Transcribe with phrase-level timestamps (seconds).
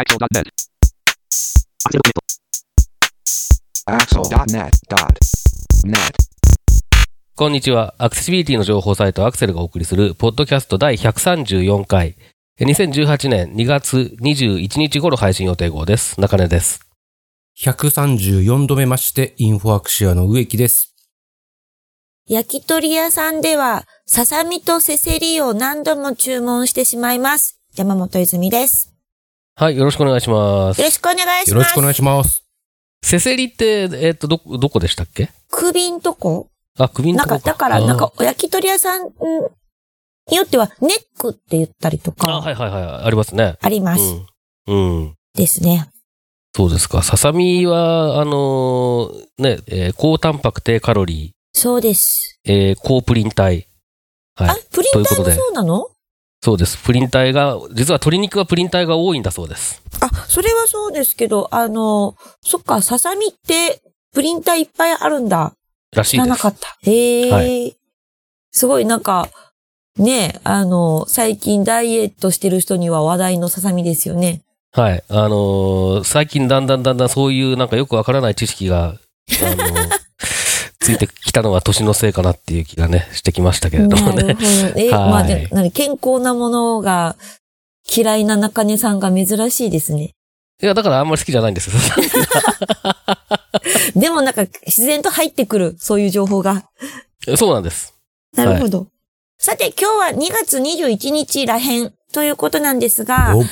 [0.00, 0.48] Axel.net.
[3.86, 5.94] Axel.net.net.
[7.36, 7.94] こんにちは。
[7.98, 12.16] アクセシビリティの情報サイトアクセルがお送りする、ポッドキャスト第134回。
[12.58, 16.18] え2018年2月21日頃配信予定号です。
[16.18, 16.80] 中根です。
[17.58, 20.94] 134度目まして、インフォアクシアの植木です。
[22.26, 27.60] 焼き鳥屋さんでは、ささみとせせりを何度も注文してしまいます。
[27.76, 28.89] 山本泉です。
[29.60, 30.86] はい、よろしくお願いしますよ。
[30.86, 31.50] ろしくお願いします。
[31.50, 32.42] よろしくお願いします。
[33.04, 35.28] せせりって、えっ、と、ど、どこでしたっけ？
[35.50, 37.50] 首んとこあ、首のなんか、とこか。
[37.50, 39.10] だから、なんか、お焼き鳥屋さんん
[40.30, 43.04] によっては、ネックって言ったりとあ、はか、いはいはい。
[43.04, 43.58] ありますね。
[43.60, 44.02] あります。
[44.66, 44.98] うん。
[44.98, 45.14] うん。
[45.34, 45.90] ですね。
[46.56, 47.02] そうですか。
[47.02, 52.40] ささみは、あのーね、えー高タンパク低カロリそうです。
[52.46, 53.66] ー、えー高プリン体。
[54.36, 55.90] はいあ、プリン体もということでそうなの？
[56.42, 56.78] そうです。
[56.78, 59.82] プリン体が、実は鶏肉はプリン体が多いんだそうです。
[60.00, 63.82] あ、それはそうですけど、あの、そっか、ささみって、
[64.14, 65.52] プリン体いっぱいあるんだ。
[65.92, 66.28] 知らしいです。
[66.28, 66.78] らなかった。
[66.82, 67.72] へえ、は
[68.52, 69.28] すごいなんか、
[69.98, 74.40] ねえ、あの、最近ダイエットしてる人には話題のささみですよね。
[74.72, 75.04] はい。
[75.08, 79.88] あのー最近だんだんだんだんそういうなんかよくわからない知識が、あのー
[80.80, 84.36] ついてきたのは年のせいかなっていう気がね、してきましたけれどもね。
[84.76, 87.16] え、はいまあで、なに健康なものが
[87.94, 90.14] 嫌いな中根さんが珍しいですね。
[90.62, 91.74] いや、だからあんまり好きじゃないんですよ。
[93.94, 96.64] でもなんか自然と入ってくる、そういう情報が。
[97.36, 97.94] そうなんです。
[98.34, 98.86] なるほど。
[99.38, 103.42] さて、今日は2月21日らへんということなんですが、お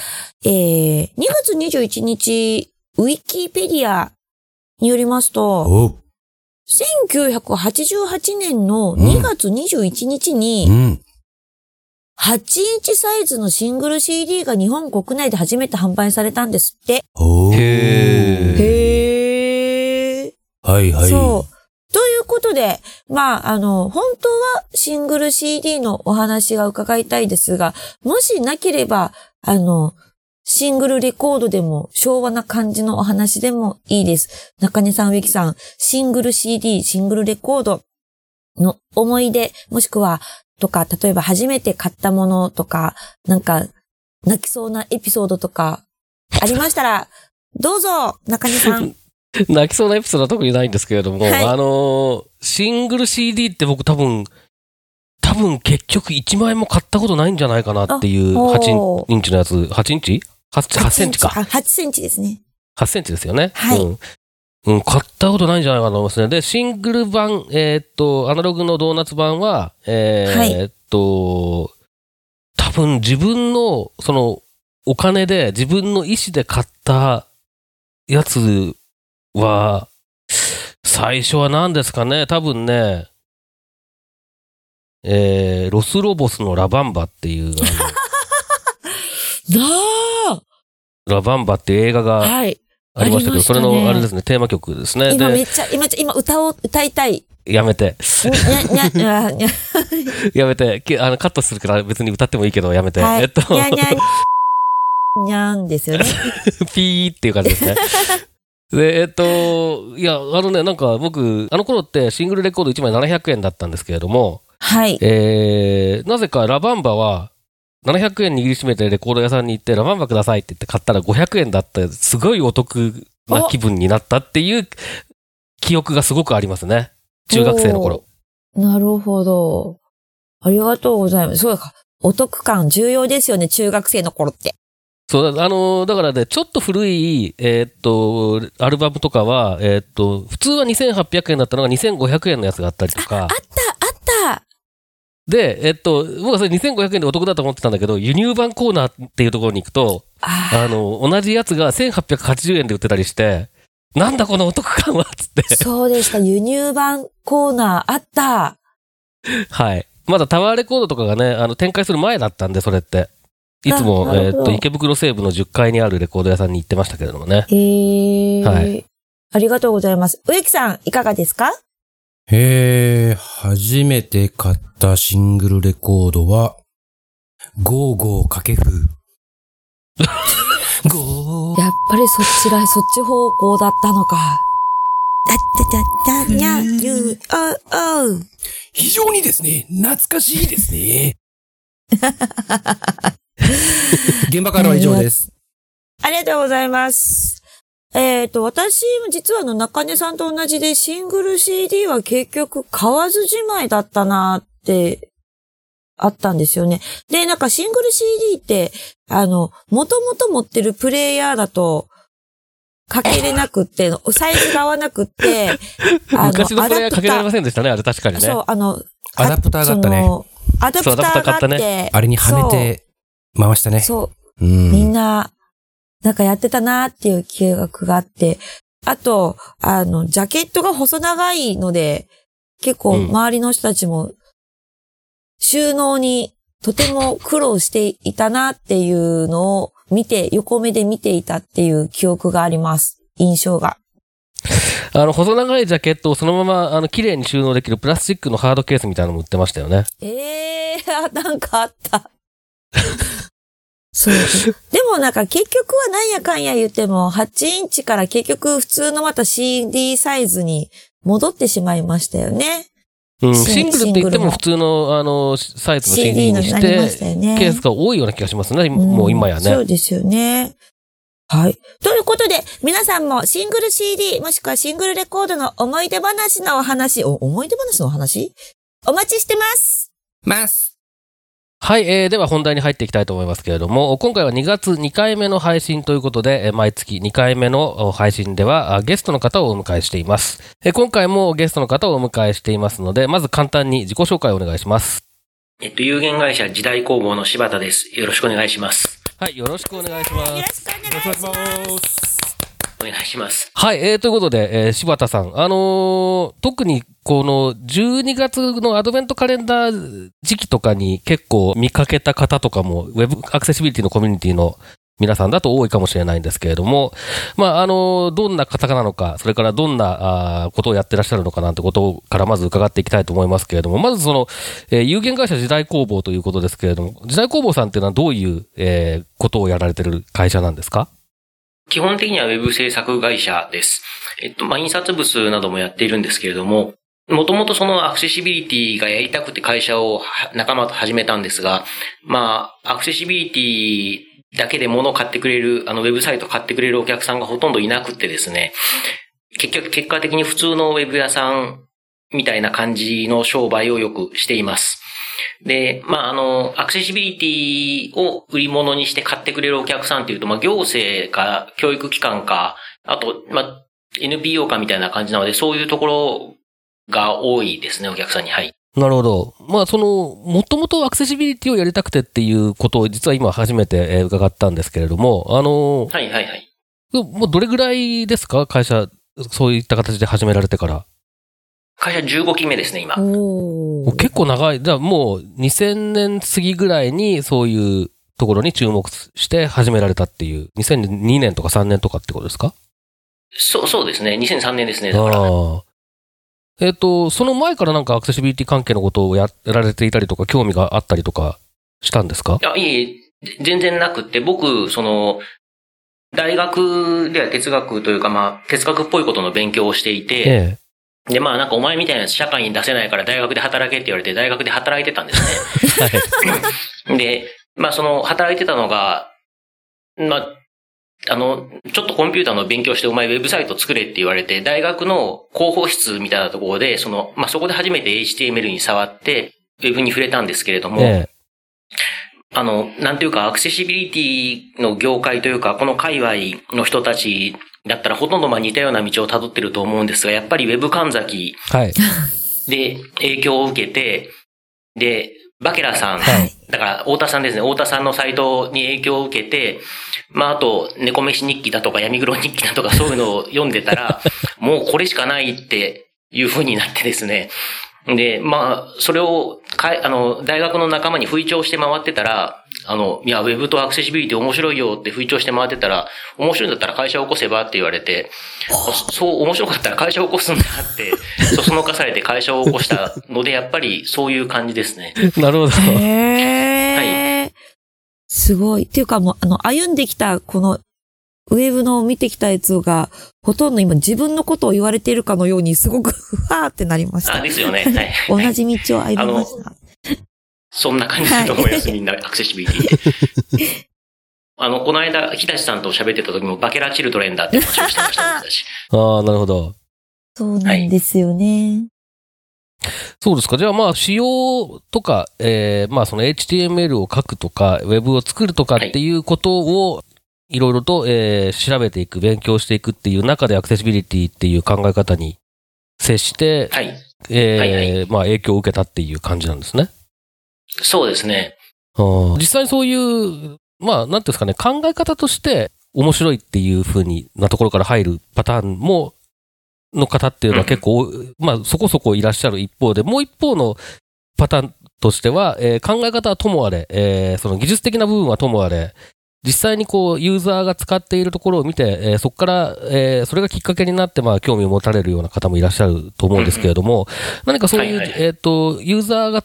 [0.44, 1.10] えー、2
[1.44, 4.12] 月21日、ウィキペディア
[4.80, 5.98] によりますと、お
[6.70, 11.00] 1988年の2月21日に、うん。
[12.20, 17.04] 8インチサイズのシングル CD が日本国内で初めて販売されたんですって。
[17.14, 20.70] おへーへー。
[20.70, 21.10] はいはい。
[21.10, 21.92] そう。
[21.92, 27.72] ということで、まあ、あの、本当はシングル CD のお話が伺いたいですが、
[28.02, 29.94] もしなければ、あの、
[30.50, 34.54] シングルレコードでも昭和な感じのお話でもいいです。
[34.62, 37.82] 中根さん、植木さん、シングル CD、シングルレコード
[38.56, 40.22] の思い出、もしくは、
[40.58, 42.94] とか、例えば初めて買ったものとか、
[43.26, 43.66] なんか、
[44.24, 45.84] 泣きそうなエピソードとか、
[46.40, 47.08] ありましたら、
[47.60, 48.96] どうぞ、中根さん。
[49.50, 54.24] 泣きそうなエピソードは特にないんですけれども、はいあのーシングル CD って僕多分、
[55.20, 60.22] 多分結局1枚も買ったことないんじゃないかなっていうあ8おーインチのやつ、8インチ？
[60.54, 61.28] 8, 8センチか。
[61.28, 62.40] あ8センチですね。
[62.78, 63.52] 8センチですよね。
[63.54, 63.98] はいうん。
[64.66, 66.28] うん、買ったことないんじゃないかなと思いますね。
[66.28, 71.72] で、シングル版、えーっと、アナログのドーナツ版は、えーはいえーっと、
[72.56, 74.42] 多分自分の、その、
[74.84, 77.26] お金で、自分の意思で買った
[78.06, 78.74] やつ
[79.34, 79.88] は、
[80.84, 83.06] 最初は何ですかね多分ね、
[85.04, 87.54] えー、ロスロボスのラバンバっていう、
[91.06, 92.58] ラバンバって映画あがはい。
[92.94, 95.10] ありましたけど、それの、あれですね、テーマ曲ですね。
[95.10, 97.24] で、今めっちゃ、今、今歌おう、歌いたい。
[97.46, 97.96] やめて。
[100.34, 100.82] やめて。
[100.84, 103.00] きあの、カットするから別に歌ってもいいけど、やめて。
[103.00, 103.22] はい。
[103.22, 103.84] えっと、にゃ、にゃ、
[105.24, 106.04] にゃんですよね。
[106.74, 107.76] ピーっていう感じですね。
[108.72, 114.98] で、えっと、いや、あのね、なんか僕、あの頃ってシングルレコード1枚700円だったんですけれども、はい。
[115.00, 117.30] えー、なぜかラバンバは、
[117.86, 124.68] 700円握りしめてレコード屋さんに行って、ラバンバくださいって言って買ったら500円だった、すごいお得な気分になったっていう
[125.60, 126.92] 記憶がすごくありますね。
[127.30, 128.04] 中学生の頃。
[128.54, 129.78] なるほど。
[130.40, 131.38] ありがとうございます。
[131.38, 131.72] そうか。
[132.00, 134.54] お得感重要ですよね、中学生の頃って。
[135.10, 144.47] そう、だあのーだからね、ちょっと古い、えーっと、アルバムとかは、えーっと、普通は2800円だったのが2500円のやつがあったりとかあっ、た、あった。
[145.28, 153.48] で、えーっと、僕はそれ2500円でお得だと思ってたんだけど、輸入版コーナーっていうところに行くと、ああの、同じやつが1880円で売ってたりして、
[153.94, 155.42] なんだこのお得感はつって。
[155.56, 156.18] そうでした。
[156.18, 158.56] 輸入版コーナーあった。
[159.50, 159.86] はい。
[160.06, 163.08] まだタワーレコードとかがね、あの、展開する前だったんで、それって。
[163.64, 167.44] いつも、えーっと、池袋西部の10階にあるレコード屋さんに行ってましたけれどもね。
[167.48, 168.44] へえ。
[168.44, 168.84] はい
[169.30, 170.22] ありがとうございます。
[170.26, 171.52] 植木さん、いかがですか？
[172.30, 176.56] へえ、初めて買ったシングルレコードは、
[177.62, 178.62] ゴーゴーかけふ。
[180.88, 181.60] ゴー。
[181.60, 184.38] やっぱりそちら、そっち方向だったのか。
[185.26, 185.64] だって
[186.04, 188.20] だだにゃ、ゆ、お、おう。
[188.74, 191.16] 非常にですね、懐かしいですね。
[194.28, 195.32] 現場からは以上です。
[196.02, 197.37] ありがとうございます。
[197.94, 205.10] えっ、と、私も実はあの中根さんと同じでシングル CD は結局買わずじまいだったなって、
[205.96, 206.80] あったんですよね。
[207.10, 208.72] で、なんかシングル CD って、
[209.10, 211.88] あの、もともと持ってるプレイヤーだと、
[212.88, 215.50] かけれなくって、サイズが合わなくって、
[216.16, 218.20] あ昔のプレイヤーかけられませせんでしたね、あれ確かにね。
[218.20, 218.82] そう、あの、
[219.16, 220.08] アダプターがあったね
[220.60, 222.84] アダプターがあそうアダプター買ったって、あれにはめて
[223.36, 223.80] 回したね。
[223.80, 224.72] そう、うん。
[224.72, 225.30] みんな、
[226.02, 228.38] なんかやってたなっていう記憶があって、
[228.86, 232.08] あと、あの、ジャケットが細長いので、
[232.60, 234.12] 結構うん周りの人たちも、
[235.38, 243.02] 収納にとても苦労していたなっていうのを見て、横目で見ていたっていう記憶があります。
[243.16, 243.78] 印象が。
[244.94, 249.84] あの、細長いジャケットをそのまま、あの、綺麗に収納できるプラスチックのハードケースみたいなのも売ってましたよね。
[250.00, 252.10] ええー、あなんかあった。
[253.98, 254.14] そう。
[254.70, 260.70] でもなんか結局はなんやかんや言っても、8インチから結局普通のまた CD サイズに
[261.02, 262.66] 戻ってしまいましたよね。
[263.20, 266.60] うん、シングルって言ってもも普通の、あの、サイズの CD にして。
[266.60, 269.50] ケースが多いような気がしますね、んもう今やね。
[269.50, 270.54] そうですよね。
[271.26, 271.58] はい。
[271.82, 278.32] ということで、皆さんもシングル CD もしくはシングルレコードの思い出話のお話、お思い出話のお話？
[278.86, 279.92] お待ちしてます。
[280.22, 280.67] ます。
[281.60, 290.56] はい、えー、では本題に入っていきたいと思いますけれども、今回は2月2回目の配信ということで、えー毎月2回目のお配信では、あゲストの方をお迎えしています。
[290.64, 295.04] えー今回もゲストの方をお迎えしていますので、まず簡単に自己紹介をお願いします。
[295.60, 297.90] えっと、有限会社時代工房の柴田です。
[297.98, 299.02] よろしくお願いします。
[299.18, 300.62] はい、よろしくお願いしまよろす。
[300.62, 302.17] しくお願いします。
[302.80, 303.50] お願いします。
[303.54, 314.58] はい、えー、ということで、えー柴田さん、あのー特にこの12月のアドベントカレンダー時期とかに結構見かけた方とかも、ウェブアクセシビリティのコミュニティの
[315.00, 316.92] 皆さんだと多いかもしれないんですけれども、
[317.36, 324.26] まあ、あのどんな方なのか、それからどんなあことをやってらっしゃるのかなんてことからまず伺っていきたいと思いますけれども、まずその、
[324.70, 330.88] えー有限会社時代工房ということですけれども、時代工房さんっていうのはどういう、えーことをやられてる会社なんですか？
[331.68, 333.82] 基本的にはウェブ制作会社です。
[334.22, 336.74] えっと、まあ、印刷物などもやっているんですけれども、
[337.08, 340.02] もともとそのアクセシビリティがやりたくて会社を
[340.34, 341.64] 仲間と始めたんですが、
[342.04, 348.52] まあ、アクセシビリティだけで物を買ってくれる、あの、ウェブサイトを買ってくれるお客さんがほとんどいなくてですね、
[349.38, 351.67] 結局、結果的に普通のウェブ屋さん
[352.12, 354.80] みたいな感じの商売をよくしています。
[355.44, 363.64] で、まあ、あの、アクセシビリティを売り物にして買ってくれるお客さんっていうと、まあ、行政か、教育機関か、あと、まあ、
[364.00, 366.34] NPO かみたいな感じなので、そういうところ
[366.90, 368.30] が多いですね、お客さんに。
[368.30, 368.52] はい。
[368.76, 369.34] なるほど。
[369.48, 376.48] まあ、その、もともとアクセシビリティをやりたくてっていうことを実は今初めてえー伺ったんですけれども、あのはいはいはい。
[376.92, 378.46] もうどれぐらいですか？
[378.46, 378.88] 会社、
[379.30, 380.86] そういった形で始められてから。
[381.78, 382.96] 会社15期目ですね、今。
[383.96, 384.62] 結構長い。
[384.62, 392.52] じゃあもう2000年過ぎぐらいにそういうところに注目して始められたっていう、2002年とか3年とかってことですか？
[393.30, 394.18] そう、そうですね。
[394.20, 394.92] 2003年ですね。
[394.92, 395.18] だから。
[396.60, 401.38] えっ、と、その前からなんかアクセシビリティ関係のことをやられていたりとか、興味があったりとか
[401.80, 402.40] したんですか？
[402.42, 405.20] いや、いえいえ、全然なくって、僕、その、
[406.16, 410.58] 大学では哲学というか、まあ、哲学っぽいことの勉強をしていて、ええ。
[411.06, 416.96] で、まあなんかお前みたいな社会に出せないから大学で働けって言われて大学で働いてたんですはい。
[416.96, 416.98] ね。
[416.98, 419.10] で、まあその働いてたのが、
[419.96, 420.38] まあ、
[421.10, 431.08] あの、ちょっとコンピューターの勉強してお前ウェブサイト作れって言われて、大学の広報室みたいなところで、その、まあそこで初めて HTML に触って、ウェブに触れたんですけれども、え
[432.38, 437.34] あの、なんていうか、アクセシビリティの業界というか、この界隈の人たち
[437.66, 441.34] だったらほとんどまあ似たような道を辿ってると思うんですが、やっぱりウェブ神崎。
[442.46, 444.10] で影響を受けて、
[444.76, 449.60] で、バケラさん、はいだから太田さんですね、太田さんのサイトに影響を受けて、
[450.10, 454.00] まああと、猫飯日記だとか闇黒日記だとかそういうのを読んでたら、
[454.40, 457.28] もうこれしかないっていう風になってですね、
[457.96, 468.10] で、まあ、それを、かい、あの、大学の仲間に吹聴して回ってたら、あの、いや、ウェブとアクセシビリティ面白いよって吹聴して回ってたら、面白いんだったら会社を起こせばって言われて、
[468.48, 470.92] そそう、面白かったら会社を起こすんだって、
[471.34, 474.92] そそのかされて会社を起こしたので、やっぱりそういう感じですね。
[475.16, 475.50] なるほど。
[475.50, 477.32] へー。
[478.08, 478.64] すごい。
[478.64, 480.58] っていうかもう、あの、歩んできた、この、
[481.30, 482.90] ウェブの見てきたやつが、
[483.22, 487.16] ほとんど今自分のことを言われているかのように、すごく、ふわーってなりました。
[487.16, 487.64] あ、ですよね。
[488.08, 488.24] はい。
[488.26, 489.52] 同じ道を歩みました。
[490.50, 493.68] そんな感じだと思います、みんな、アクセシビリティ。
[494.40, 498.44] あの、この間、日立さんと喋ってた時もバケラチルドレンだって話をしてました、私。
[498.70, 499.54] ああ、なるほど。
[500.16, 501.66] そうなんですよね。
[503.00, 503.36] そうですか。
[503.36, 509.84] じゃあまあ、仕様とか、えー、まあその HTML を書くとか、Web を作るとかっていうことを、
[510.28, 515.18] いろいろと、えー、調べていく、勉強していくっていう中でアクセシビリティっていう考え方に
[515.80, 516.74] 接して、はい。
[517.10, 519.70] えーはいはまあ影響を受けたっていう感じなんですね。
[520.62, 521.36] そうですね。
[522.18, 528.94] 実際そういう、まあ、なんていうんですかね、考え方として面白いっていう風になところから入るパターンも、
[529.74, 533.56] の方っていうのは結構、まあ、そこそこいらっしゃる一方で、もう一方の
[534.16, 538.74] パターンとしては、えー考え方はともあれ、えーその技術的な部分はともあれ、
[539.26, 546.86] 実際にこう、ユーザーが使っているところを見て、えーそこから、えーそれがきっかけになって、まあ、興味を持たれるような方もいらっしゃると思うんですけれども、
[547.26, 549.24] 何かそういう、えっ、と、ユーザーが、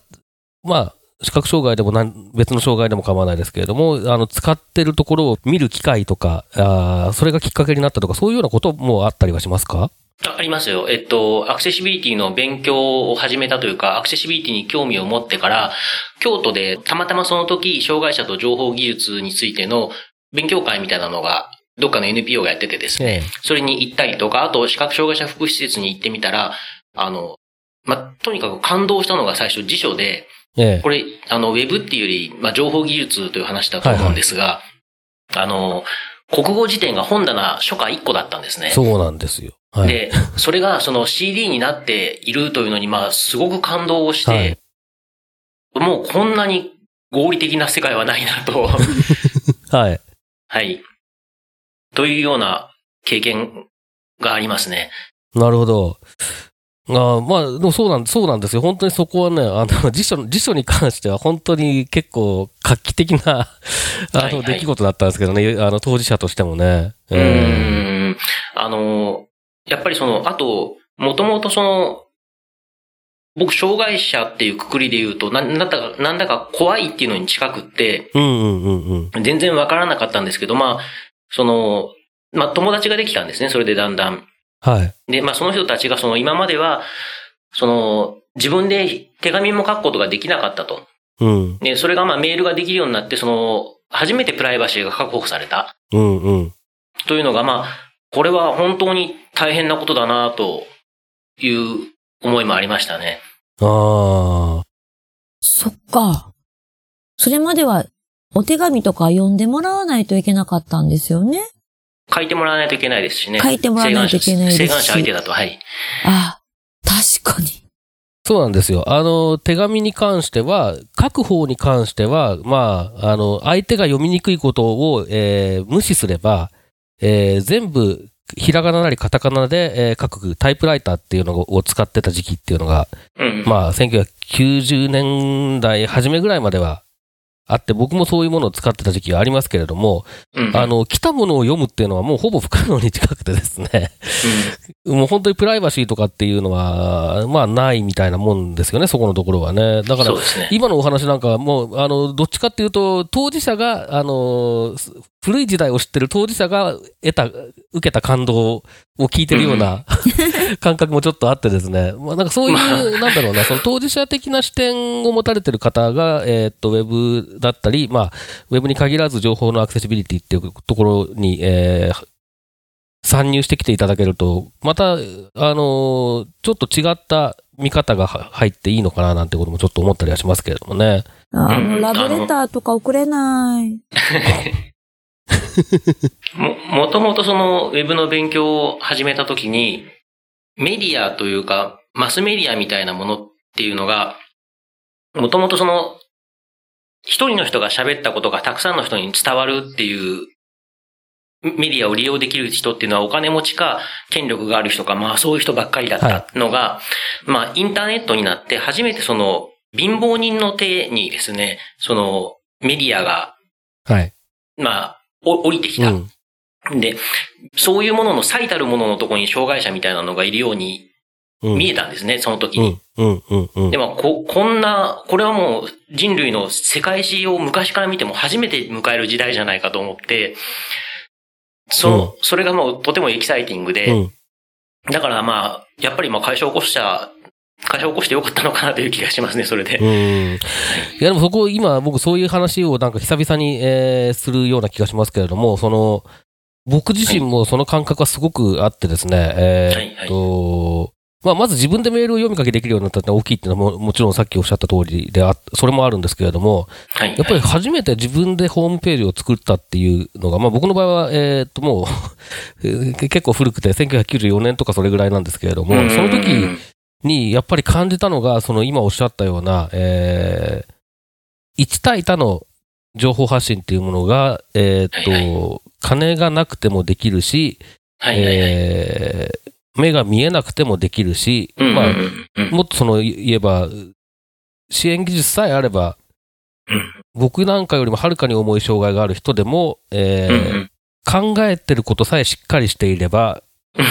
[0.63, 1.91] まあ、視覚障害でも
[2.33, 9.91] 別の障害でも構わないですけれども、あの、使ってるところを見る機会とか、あーそれがきっかけになったとか、そういうようなこともあったりはしますか？
[10.25, 10.87] あありますよ。
[10.89, 15.73] えっと、アクセシビリティの勉強を始めたというか、アクセシビリティに興味を持ってから、
[16.19, 19.91] 京都でたまたまその時、障害者と情報技術についての
[20.31, 26.53] 勉強会みたいなのが、どっかの NPO がやっててですね、えそれに行ったりとか、あと視覚障害者福祉施設に行ってみたら、
[26.95, 27.37] あの、
[27.85, 34.61] まあ、とにかく感動したのが最初辞書で、ええこれ、あの、ウェブっていうより、まあ、情報技術という話だと思うんですが、
[35.35, 35.83] あの、
[36.31, 38.69] 国語辞典が本棚初夏1個だったんですね。
[38.69, 39.53] そうなんですよ。
[39.73, 39.87] はい。
[39.87, 44.57] で、それがその CD になっているというのに、まあ、すごく感動をして、はい
[45.75, 46.71] もうこんなに
[47.11, 48.69] 合理的な世界はないなと、
[49.75, 49.99] はい。
[50.47, 50.83] はい。
[51.95, 52.71] というような
[53.05, 53.67] 経験
[54.19, 54.91] がありますね。
[55.35, 55.99] なるほど。
[56.89, 58.61] ああまあ、でもそうなん、そうなんですよ。
[58.61, 63.47] 本当にそこはね、あの、辞書、辞書に関しては本当に結構画期的な、
[64.13, 66.93] あの、はいはい出来事だったんですけどね、あの、当事者としてもね。
[67.09, 68.17] うーん。
[68.55, 69.27] あの、
[69.65, 72.03] やっぱりその、あと、もともとその、
[73.35, 78.11] 僕、障害者っていうくくりで言うと、ななんだか、なんだか怖いっていうのに近くって。
[79.21, 80.79] 全然わからなかったんですけど、まあ、
[81.31, 81.89] その、
[82.31, 84.27] まあ、友達ができたんですね、それでだんだん。
[84.59, 84.93] はい。
[85.11, 86.83] で、まあ、その人たちが、その、今までは、
[87.53, 90.87] その、自分で手紙も書くことができなかったと。
[91.19, 91.57] うん。
[91.59, 95.75] で、それがまあ、メールができるようになって、その、初めてプライバシーが確保された。
[95.91, 96.53] うんうん。
[97.07, 97.82] というのが、まあ、
[98.13, 100.63] これは本当に大変なことだな、と
[101.41, 103.19] いう思いもありましたね。
[103.61, 104.63] ああ。
[105.41, 106.31] そっか。
[107.17, 107.85] それまでは
[108.35, 111.39] お手紙とか読んでもらわないといけなかったんですよね。
[112.13, 113.39] 書いてもらわないといけないですしね。
[113.39, 115.59] 書いてもらわないといけないですし請願者相手だと、はい。
[116.05, 116.39] あ、
[116.83, 117.47] 確かに。
[118.25, 118.83] そうなんですよ。
[118.87, 126.49] あの、手紙に関しては、書く方に関しては、まあ、あの、相手が読みにくいことを、えー無視すれば、
[127.05, 128.07] えー全部、
[128.37, 132.87] ひらがななりカタカナで、えー書くタイプライターっていうのを使ってた時期っていうのが、
[133.19, 133.43] うん。
[133.45, 136.83] まあ、1990年代初めぐらいまでは
[137.45, 143.91] あって、僕もそういうものを使ってた時期がありますけれども、うん、あの、来たものを読むっていうのはもうほぼ不可能に近くてですね、
[144.85, 149.81] もう本当にプライバシーとかっていうのは、まあないみたいなもんですよね、そこのところはね。
[149.83, 150.13] だから。
[150.51, 157.43] 今のお話なんかはもう、あの、どっちかっていうと、当事者が、あの、す古い時代を知ってる当事者が得た、受
[157.81, 158.63] けた感動
[158.99, 159.85] を聞いてるような、
[160.59, 161.93] 感覚もちょっとあってですね。
[161.97, 168.11] まあ、なんかそういう、まあなんだろうな、その当事者的な視点を持たれてる方が、えーっと、ウェブだったり、まあ、
[168.49, 172.07] ウェブに限らず情報のアクセシビリティっていうところに、えー
[173.05, 181.03] 参入してきていただけると、また、あのちょっと違った見方がは入っていいのかななんてこともちょっと思ったりはしますけれどもね。
[181.31, 183.77] あうんもうラブレターとか送れない。
[186.35, 189.85] も、もともとそのウェブの勉強を始めたときに、
[190.55, 194.17] メディアというか、マスメディアみたいなものっていうのが、
[195.15, 195.97] もともとその、
[197.05, 200.27] 一人の人が喋ったことがたくさんの人に伝わるっていう、
[201.43, 206.79] メディアを利用できる人っていうのはお金持ちか権力がある人か、まあそういう人ばっかりだったのが、
[207.25, 213.35] まあインターネットになって初めてその貧乏人の手にですね、そのメディアが、
[213.85, 214.13] はい。
[214.57, 215.91] まあ、お降りてきた。
[215.91, 216.79] うん。
[216.79, 216.97] で、
[217.55, 220.89] そういうものの最たるもののところに障害者みたいなのがいるように
[221.43, 221.57] うん。
[221.57, 222.79] 見えたんですね、その時に。
[222.97, 223.05] うん。
[223.05, 223.23] うん。
[223.29, 223.49] うん。
[223.55, 223.77] うんで。
[223.77, 230.35] もこ、こんな、これはもう人類の世界史を昔から見ても初めて迎える時代じゃないかと思って、
[231.69, 234.11] その、それがもうとてもエキサイティングで、うん。
[234.89, 237.11] だからまあ、やっぱりまあ会社を起こした
[237.65, 239.77] 会社を起こしてよかったのかなという気がしますね、それで。
[239.77, 239.85] うん。
[240.35, 240.39] い
[240.99, 246.03] や、でもそこ、今、僕そういう話をなんか久々に、えーするような気がしますけれども、その、
[246.65, 250.93] 僕自身もその感覚はすごくあってですね、えーっと、
[251.23, 257.15] まあ、まず自分でメールを読み書きできるようになったって大きいっていうのはももちろんさっきおっしゃった通りであ、それもあるんですけれども、はい。
[257.17, 261.85] やっぱり初めて自分でホームページを作ったっていうのが、まあ僕の場合は、えーっともう
[262.67, 266.59] えー 結構古くて1994年とかそれぐらいなんですけれども、その時、うん
[267.03, 272.45] にやっぱり感じたのが、その今おっしゃったような、えー、1対他の
[272.95, 277.59] 情報発信っていうものが、えーっと、はい金がなくてもできるし、
[277.99, 278.35] はいはいはい。
[278.37, 279.43] えー
[279.75, 282.49] 目が見えなくてもできるし、うんまあ、うんうん。
[282.51, 283.67] もっとその言えば、
[284.69, 285.97] 支援技術さえあれば、
[286.69, 286.93] うん。
[287.15, 290.69] 僕なんかよりもはるかに重い障害がある人でも、えーうん
[291.25, 291.35] うん。
[291.35, 293.41] 考えてることさえしっかりしていれば、
[293.75, 293.85] うん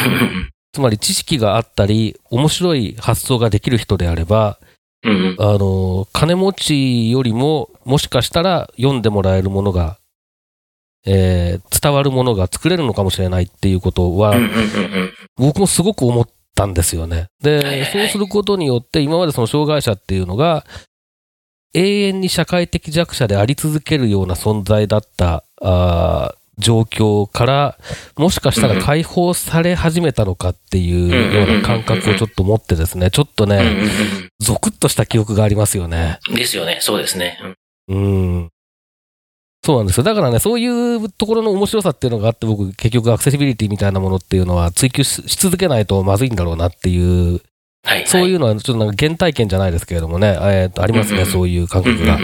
[0.72, 4.58] つまり知識があったり、面白い発想ができる人であれば、
[5.04, 5.36] うん。
[5.38, 9.98] あの、金持ちよりも、もしかしたら読んでもらえるものが、
[11.04, 14.36] えー伝わるものが作れるのかもしれないっていうことは、
[15.36, 17.26] 僕もすごく思ったんですよね。
[17.42, 20.64] で、そうすることによって、今までその障害者っていうのが、
[21.74, 27.78] 永遠に社会的弱者であり続けるような存在だった、あー状況から、
[28.16, 36.18] もしかしたら解放され始めたのかっていうような感覚をちょっと持ってですね、ちょっとね、うんゾクッとした記憶がありますよね。
[36.28, 37.38] うんですよね、そうですね。
[37.42, 37.54] うん
[37.88, 38.48] うん。
[39.64, 40.02] そうなんですよ。
[40.02, 40.66] だからね、そうい
[40.96, 47.40] うところの面白さっていうのがあって、僕、結局アクセシビリティみたいなものっていうのは追求しし続けないとまずいんだろうなっていう、
[47.84, 48.06] はい。
[48.06, 52.18] そういううのはちょっとなんか原体験じゃないですけれどもね、えありますね、そういう感覚が。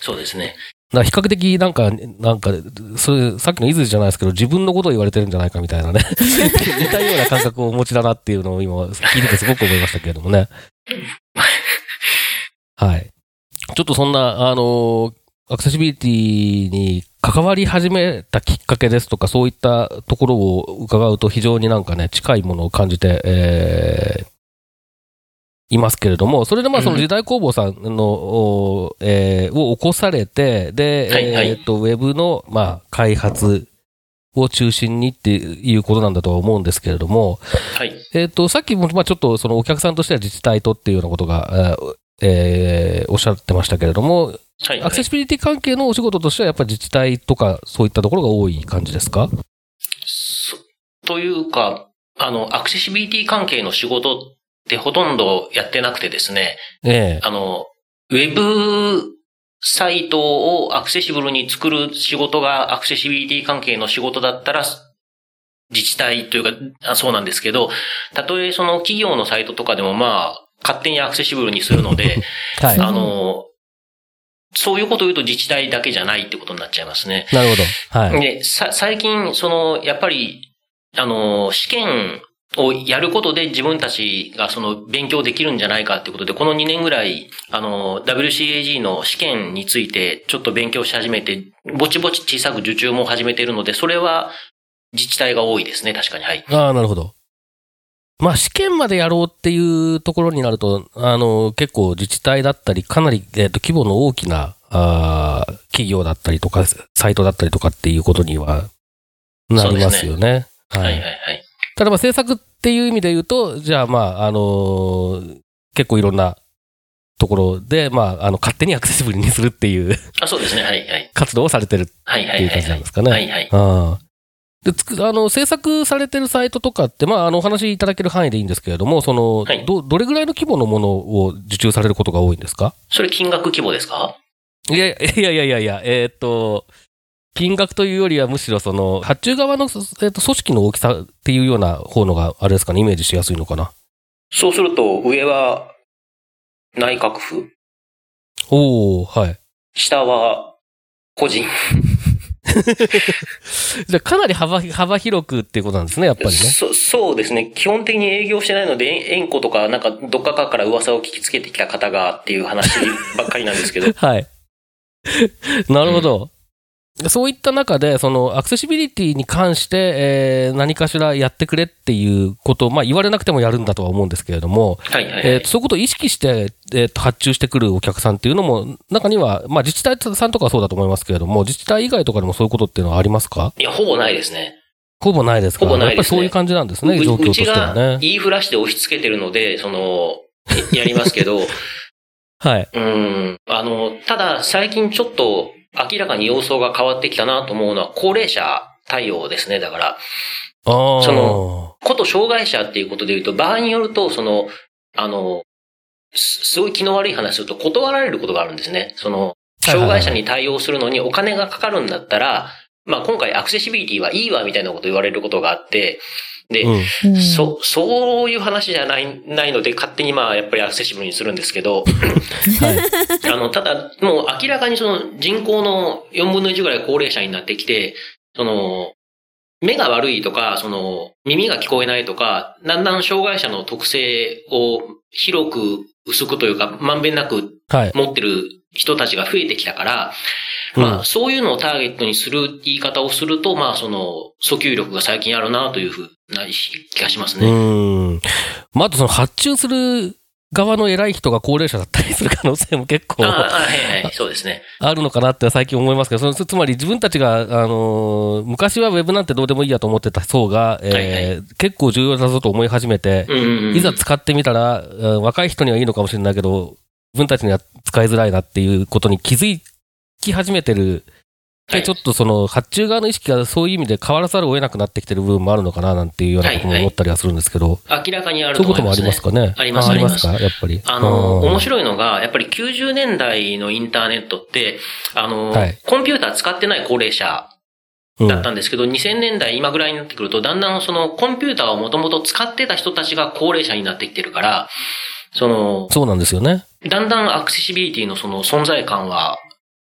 [0.00, 0.56] そうですね。
[1.00, 2.50] ら比較的なんか、なんか、
[2.96, 6.00] そういう、さっきの伊豆じゃないですけど、自分のことを言われてるんじゃないかみたいなね、
[6.80, 10.48] 似たような感覚をお持ちだなっていうのを今、聞いててすごく思いましたけれどもね。
[12.76, 13.10] はい。
[13.74, 15.12] ちょっとそんな、あのー
[15.46, 24.33] アクセシビリティに関わり始めたきっかけですとか、そういったところを伺うと非常になんかね、近いものを感じて、えー
[25.74, 33.66] いますけれども、それでまあその時代工房さんの、おえーを起こされて、で、はいはいえーっと、ウェブの、まあ、開発
[34.34, 37.38] を中心にっていうことなんだとは思うんですけれども、
[37.76, 37.92] はい。
[38.14, 41.76] えっ、と、さっきも、まあちょっとそのお客さんとしては自治体とっていうようなことが、
[42.22, 44.32] えーおっしゃってましたけれども、
[44.62, 44.82] はい。
[44.82, 49.28] アクセシビリティ関係のお仕事としてはやっぱり自治体とかそういったところが多い感じですか？
[50.06, 50.56] そ
[51.06, 54.32] というか、あの、アクセシビリティ関係の仕事
[54.64, 57.66] ってほとんどやってなくてですね、ええあの、
[58.10, 59.14] ウェブ
[59.60, 64.64] サイトをアクセシブルに作る仕事がアクセシビリティ関係の仕事だったら、
[65.70, 67.70] 自治体というか、あそうなんですけど、
[68.14, 72.22] たとえその企業のサイトとかでもまあ、勝手にアクセシブルにするので、
[72.60, 72.78] はい。
[72.78, 73.46] あの、
[74.54, 77.26] そういうことを言うと自治体だけじゃないってことになっちゃいますね。
[77.32, 77.62] なるほど。
[77.98, 78.20] はい。
[78.20, 80.42] で、さ、最近、その、やっぱり、
[80.96, 82.22] あの、試験
[82.56, 94.30] をやることで自分たちがその勉強できるんじゃないかってことで、この2年ぐらい、あの、WCAG の試験についてちょっと勉強し始めて、ぼちぼち小さく受注も始めてるので、それは
[94.92, 96.24] 自治体が多いですね、確かに。
[96.24, 96.44] はい。
[96.48, 97.14] ああ、なるほど。
[98.20, 106.64] まあ、試験までやろうっていうところになると、あの、結構自治体だったり、かなり、えっ、と、規模の大きな、あー企業だったりとか、
[106.94, 108.68] サイトだったりとかっていうことには、
[109.48, 110.46] なりますよね。
[110.70, 111.43] はいはいはい。
[111.43, 111.43] た
[111.82, 115.38] だまあ制作っていう意味で言うと、じゃあまあ、あのー
[115.76, 116.36] 結構いろんな
[117.18, 120.62] ところで、まあ、あの、勝手にアクセシブルにするっていうあ、そうですね。
[120.62, 121.10] はいはい。
[121.14, 123.10] 活動をされてるっはいはいはいていう感じなんですかね。
[123.10, 123.48] はいはい。
[123.50, 124.04] ああ。
[124.64, 132.74] で、つく、あの、制作されてるサイトとかって、まあ、あの、お話しいただける範囲でいいんですけれども、その、はいど、どれぐらいの規模のものを受注されることが多いんですか？
[132.88, 134.16] それ金額規模ですか？
[134.70, 136.66] いやいやいやいやいや、えーっと、
[137.34, 143.72] 金額というよりはむしろその、発注側の、えと、組織の大きさっていうような方のが、あれですかね、イメージしやすいのかな。
[144.30, 145.72] そうすると、上は
[146.76, 147.50] 内閣府、
[148.50, 149.38] おおはい。
[149.74, 150.54] 下は
[151.14, 151.44] 個人。
[153.88, 156.32] じゃあ、かなり幅、幅広くっていうことなんですね、やっぱりね。
[156.34, 157.52] そそうですね。
[157.54, 162.70] 基本的に営業してないので、縁故とか、なんか、どっかから噂を聞きつけてきた方がっていう話
[163.16, 163.92] ばっかりなんですけど。
[163.96, 164.26] はい。
[165.68, 166.30] なるほど。
[167.08, 175.22] そういった中で、そのアクセシビリティに関して、えー何かしらやってくれっていうことを、まあ、言われなくてもやるんだとは思うんですけれども、はいはいはい。
[175.24, 183.52] えそういうことを意識して、えーと発注してくるお客さんっていうのも、中には、まあ、自治体さんとかはそうだと思いますけれども、自治体以外とかでもそういうことっていうのはありますか？
[183.58, 184.54] いや、ほぼないですね。
[185.00, 185.66] ほぼないですか？
[185.66, 187.98] ほぼないですねやっぱりそういう感じなんですね、う状況としてはがね。
[188.00, 190.14] 言いふらして押し付けてるので、その、
[190.72, 191.40] やりますけど、
[192.38, 192.68] はい。
[192.72, 193.36] うん。
[193.48, 195.50] あの、ただ最近ちょっと
[195.90, 199.60] 明らかに様相が変わってきたなと思うのは高齢者対応ですね。
[199.60, 199.96] だから。
[200.64, 204.48] そのこと障害者っていうことで言うと、場合によると、その、
[204.96, 205.42] あの、
[206.14, 208.94] すすごい気の悪い話すると断られることがあるんですね。
[208.96, 212.50] その、障害者に対応するのにお金がかかるんだったら、
[212.86, 216.00] まあ今回アクセシビリティはいいわみたいなこと言われることがあって、
[216.50, 216.72] で、うん。
[216.72, 223.28] うんそ、そういう話じゃない、ないので、勝手にまあ、やっぱりアクセシブルにするんですけど、はい。
[223.32, 227.94] あの、ただ、もう明らかにその人口の4分の1ぐらい高齢者になってきて、
[228.36, 228.92] その、
[229.60, 237.92] 目が悪いとか、その、耳が聞こえないとか、だんだん障害者の特性を広く、薄くというか、まんべんなくはい。
[237.94, 240.12] 持ってる人たちが増えてきたから、
[240.76, 247.50] うんまあ、そういうのをターゲットにする言い方をすると、まあ、その、訴求力が最近あるなというふうな気がしますうね。
[247.50, 248.20] ん。
[248.72, 250.16] まあ、あとその発注する
[250.52, 253.48] 側の偉い人が高齢者だったりする可能性も結構ああ、は
[254.00, 254.62] いはい、そうですね。
[254.78, 266.76] あるのかなって最近思いますけど、そのつまり自分たちが、あのー昔はウェブなんてどうでもいいやと思ってた層が、えーはいは結構重要だぞと思い始めて、うんうんうんいざ使ってみたら、うん若い人にはいいのかもしれないけど、
[267.14, 269.60] 自分たちには使いづらいなっていうことに気づ
[270.20, 271.04] き始めてる。
[271.68, 279.40] で、はいちょっとその発注側の意識がそういう意味で変わらざるを得なくなってきてる部分もあるのかななんていうようなことも思ったりはするんですけど、明らかにあるそういうこともありと思いますね。
[279.40, 279.54] ますかね。
[279.56, 280.32] ありますあありますか？
[280.34, 280.82] やっぱり。
[280.84, 281.60] あの、面い。
[281.60, 284.78] 白いのが、やっぱり90年代のインターネットって、
[285.14, 287.48] あの、はいコンピューター使ってない高齢者
[288.20, 294.68] うんだったんですけど、2000年代今ぐらいになってくると、だんだんそのコンピューターをもともと使ってた人たちが高齢者になってきてるから、
[295.34, 296.64] その、そうなんですよね。
[296.88, 299.38] だんだんアクセシビリティのその存在感は、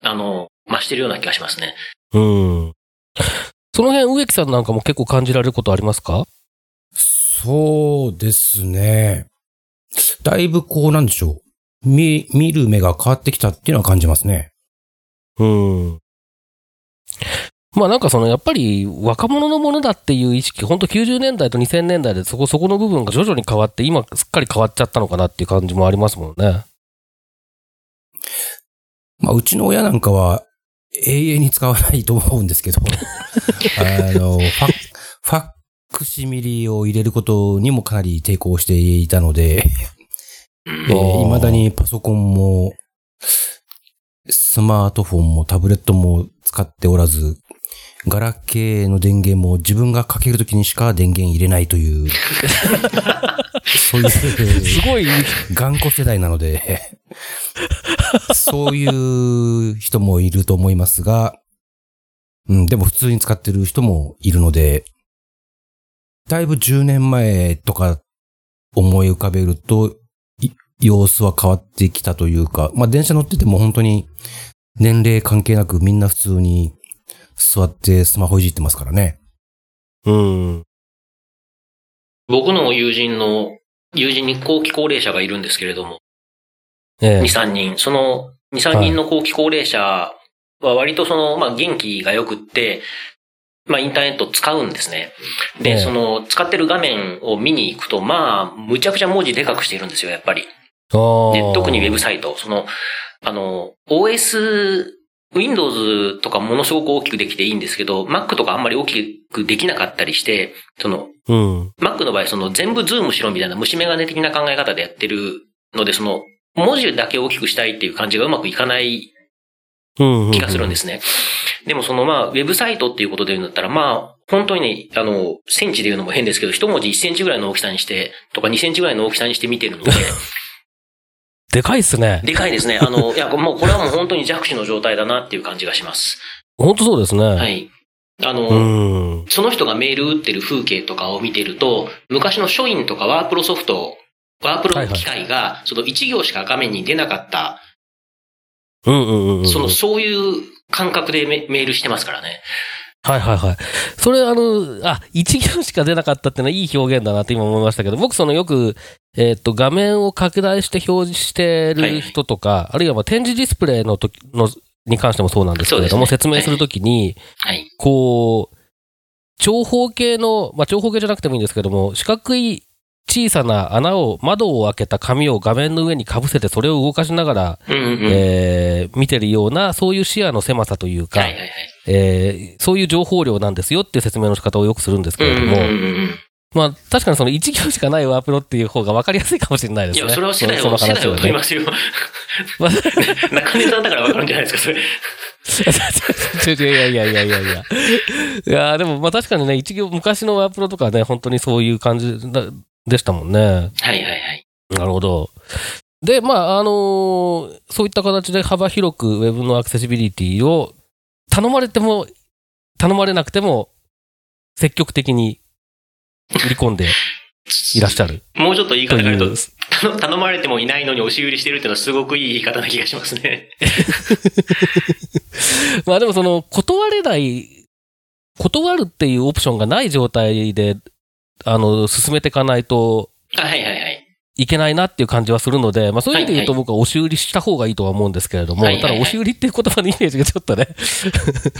[0.01, 1.75] あの、増してるような気がしますね。
[2.13, 2.73] うん。
[3.73, 6.25] その辺、植木さんなんかも結構感じられることありますか？
[6.93, 9.27] そうですね。
[10.23, 11.41] だいぶこうなんでしょ
[11.85, 11.87] う。
[11.87, 14.49] 見、見る目が変わってきたっていうのは感じますね。
[15.39, 15.99] うん。
[17.77, 26.65] まあなんかそのやっぱり若者のものだっていう意識、本当90年代と2000年代でそこそこの部分が徐々に変わって、今すっかり変わっちゃったのかなっていう感じもありますもんね。
[29.19, 30.43] まあ、うちの親なんかは
[31.05, 32.81] 永遠に使わないと思うんですけど、
[33.77, 34.67] あの、ファ、
[35.21, 35.49] ファ
[35.93, 39.63] クシミリを入れることにもかなり抵抗していたので、
[40.65, 40.85] うん。
[40.89, 41.23] えーあー。
[41.25, 42.73] 未だにパソコンも、
[44.29, 47.37] スマートフォンもタブレットも使っておらず、
[48.07, 52.09] ガラケーの電源も自分がかけるときにしか電源入れないという、
[53.91, 54.09] そういう。
[54.09, 55.05] すごい、
[55.53, 56.97] 頑固世代なので、
[58.33, 61.39] そういう人もいると思いますが、
[62.47, 64.85] うん、でも普通に使ってる人もいるので、
[66.29, 67.99] だいぶ10年前とか
[68.75, 69.97] 思い浮かべると、
[70.39, 74.07] い様子は変わってきたというか、まあ電車乗ってても本当に
[74.79, 76.73] 年齢関係なくみんな普通に
[77.37, 79.19] 座ってスマホいじってますからね。
[80.05, 80.63] うん。
[82.27, 83.57] 僕の友人の、
[83.95, 85.99] 友人に後期高齢者がいるんですけれども、
[87.01, 87.77] ええ2、3人。
[87.77, 90.13] その2、3人の後期高齢者は
[90.59, 92.81] 割とその、まあ元気が良くって、
[93.65, 95.11] まあインターネット使うんですね。
[95.61, 100.41] で、ええその使ってる画面を見に行くと、まあ、むちゃくちゃ文字でかくしているんですよ、やっぱり。
[100.41, 100.47] で、
[101.53, 102.35] 特にウェブサイト。
[102.37, 102.65] その、
[103.23, 104.96] あの、OS、
[105.35, 111.73] Windows とかものすごく大きくできていいんですけど、Mac とかあんまり大きくできなかったりして、その、うん。
[111.81, 115.41] Mac の場合、その全部ズームしろみたいな虫眼鏡的な考え方でやってる
[115.73, 116.23] ので、その、
[116.55, 119.13] 文字だけ大きくしたいっていう感じがうまくいかない
[119.99, 120.31] うん。
[120.31, 121.01] 気がするんですね。
[121.65, 129.91] でもそのまあ、ウェブサイトっていうことで言うんだったら、まあ、本当にね、あの、センチで言うのも変ですけど、一文字1センチぐらいの大きさにして、とか2センチぐらいの大きさにして見てるので、
[131.51, 132.21] でかいっすね。
[132.23, 132.77] でかいですね。
[132.79, 136.19] あの、 いや、もうこれはもう本当に弱視の状態だなっていう感じがします。
[136.57, 137.23] 本当そうですね。
[137.23, 137.69] はい。
[138.23, 139.25] あの、うん。
[139.29, 143.95] その人がメール打ってる風景とかを見てると、昔の書院とかワープロソフト、
[144.43, 147.61] ワープロの機械が、その1行しか画面に出なかった、
[148.85, 149.47] うんうんうんうん。
[149.47, 152.41] その、そういう感覚でメメールしてますからね。
[153.03, 153.57] はいはいはい。
[153.97, 158.75] それあの、あ、一行しか出なかったっていうのはいい表現だなって今思いましたけど、僕そのよく、
[159.15, 164.49] えっ、と、画面を拡大して表示してる人とか、あるいはまあ展示ディスプレイの時の、
[164.85, 167.69] に関してもそうなんですけれども、ね説明するときに、はい。
[167.77, 168.57] こう、
[169.39, 172.63] 長方形の、まあ、長方形じゃなくてもいいんですけども、四角い
[173.09, 177.99] 小さな穴を、窓を開けた紙を画面の上にかぶせて、それを動かしながら、うんうんうん。
[178.11, 181.49] えー見てるような、そういう視野の狭さというか、はいはいはい。
[181.87, 185.57] えーそういう情報量なんですよっていう説明の仕方をよくするんですけれども、
[186.53, 190.05] まあ、確かにその1行しかないワープロっていう方が分かりやすいかもしれないですね。
[190.05, 191.61] いや、それは世代を、世代話を問いますよ。
[193.31, 194.77] 中根さんだからわかるんじゃないですか、それ。
[194.77, 197.63] いやいやいやいやいや。
[198.45, 202.43] いや、でもまあ確かにね、一行、昔のワープロとかね、本当にそういう感じだ
[202.85, 203.39] でしたもんね。
[203.39, 204.45] はいはいはい。
[204.71, 205.29] なるほど。
[206.01, 210.73] で、まあ、あのーそういった形で幅広く Web のアクセシビリティを
[211.31, 212.07] 頼まれても、
[212.77, 213.69] 頼まれなくても、
[214.55, 215.39] 積極的に
[216.33, 216.87] 売り込んで
[217.75, 218.23] いらっしゃる。
[218.35, 219.25] もうちょっと言い方変えると、
[219.81, 223.49] 頼頼まれてもいないのに押し売りしてるっていうのはすごくいい言い方な気がしますね。
[225.85, 227.67] まあでもその、断れない、
[228.39, 230.77] 断るっていうオプションがない状態で、
[231.45, 233.71] あの、進めていかないとあはいはい。
[233.71, 233.76] は
[234.37, 234.43] い。
[234.43, 240.67] いけないなっていう感じはするので、まあそういう意味で言うとはい僕は押し売りした方がいいとは思うんですけれども、はいはいはいただ押し売りっていう言葉のイメージがちょっとね、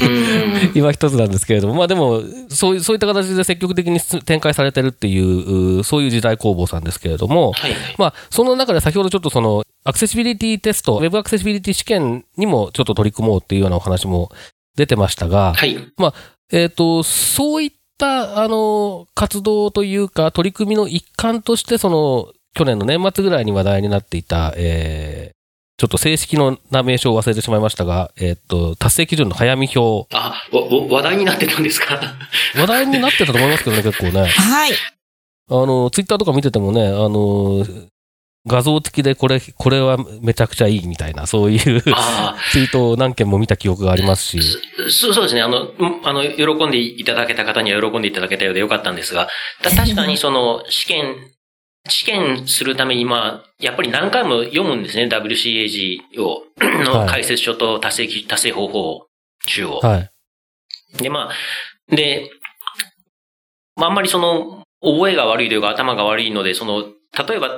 [0.02, 0.72] うん。
[0.78, 7.80] 今一つなんですけれども、まあでも、そうそういった形で積極的に展開されてるっていう、うそういう時代工房さんですけれども、はいはい。
[7.98, 14.32] まあ、その中で先ほどちょっとその、アクセシビリティテスト、ウェブアクセシビリティ試験にもちょっと取り組もうっていうようなお話も
[14.76, 15.78] 出てましたが、はい。
[16.52, 25.36] えっ、と、そういった、あの、活動というか、取り組みの一環として、その、去年の年末ぐらいに話題になっていた、えー、
[25.80, 32.00] ちょっと正式の名名称を忘れてしまいましたが、えっ、と、達成基準の早見表、あ、話題になってたんですか？
[32.58, 34.26] 話題になってたと思いますけどね、結構ね。
[34.26, 34.72] はい。
[35.50, 37.64] あの、ツイッターとか見ててもね、あの、
[38.48, 44.40] 画像付きでこれ、これはめちゃくちゃいいみたいな、そういうあ ツイートを何件も見た記憶がありますし。
[44.40, 45.42] あ、そうそうですね。
[45.42, 49.28] あの、うんあの、喜んでいただけた方には喜んでいただけたようでよかったんですが、
[49.62, 51.16] た確かにその、試験、
[51.90, 55.06] 試験するために、まあ、やっぱり何回も読むんですね。
[55.06, 56.44] WCAG を、
[56.84, 59.08] のはい解説書と達成き、達成方法
[59.48, 59.80] 集を。
[59.80, 60.12] はい。
[61.02, 62.30] で、まあ、で、
[63.76, 66.84] まあ、あんまりその、覚えが悪いというか頭が悪いので、その、
[67.28, 67.50] 例えば、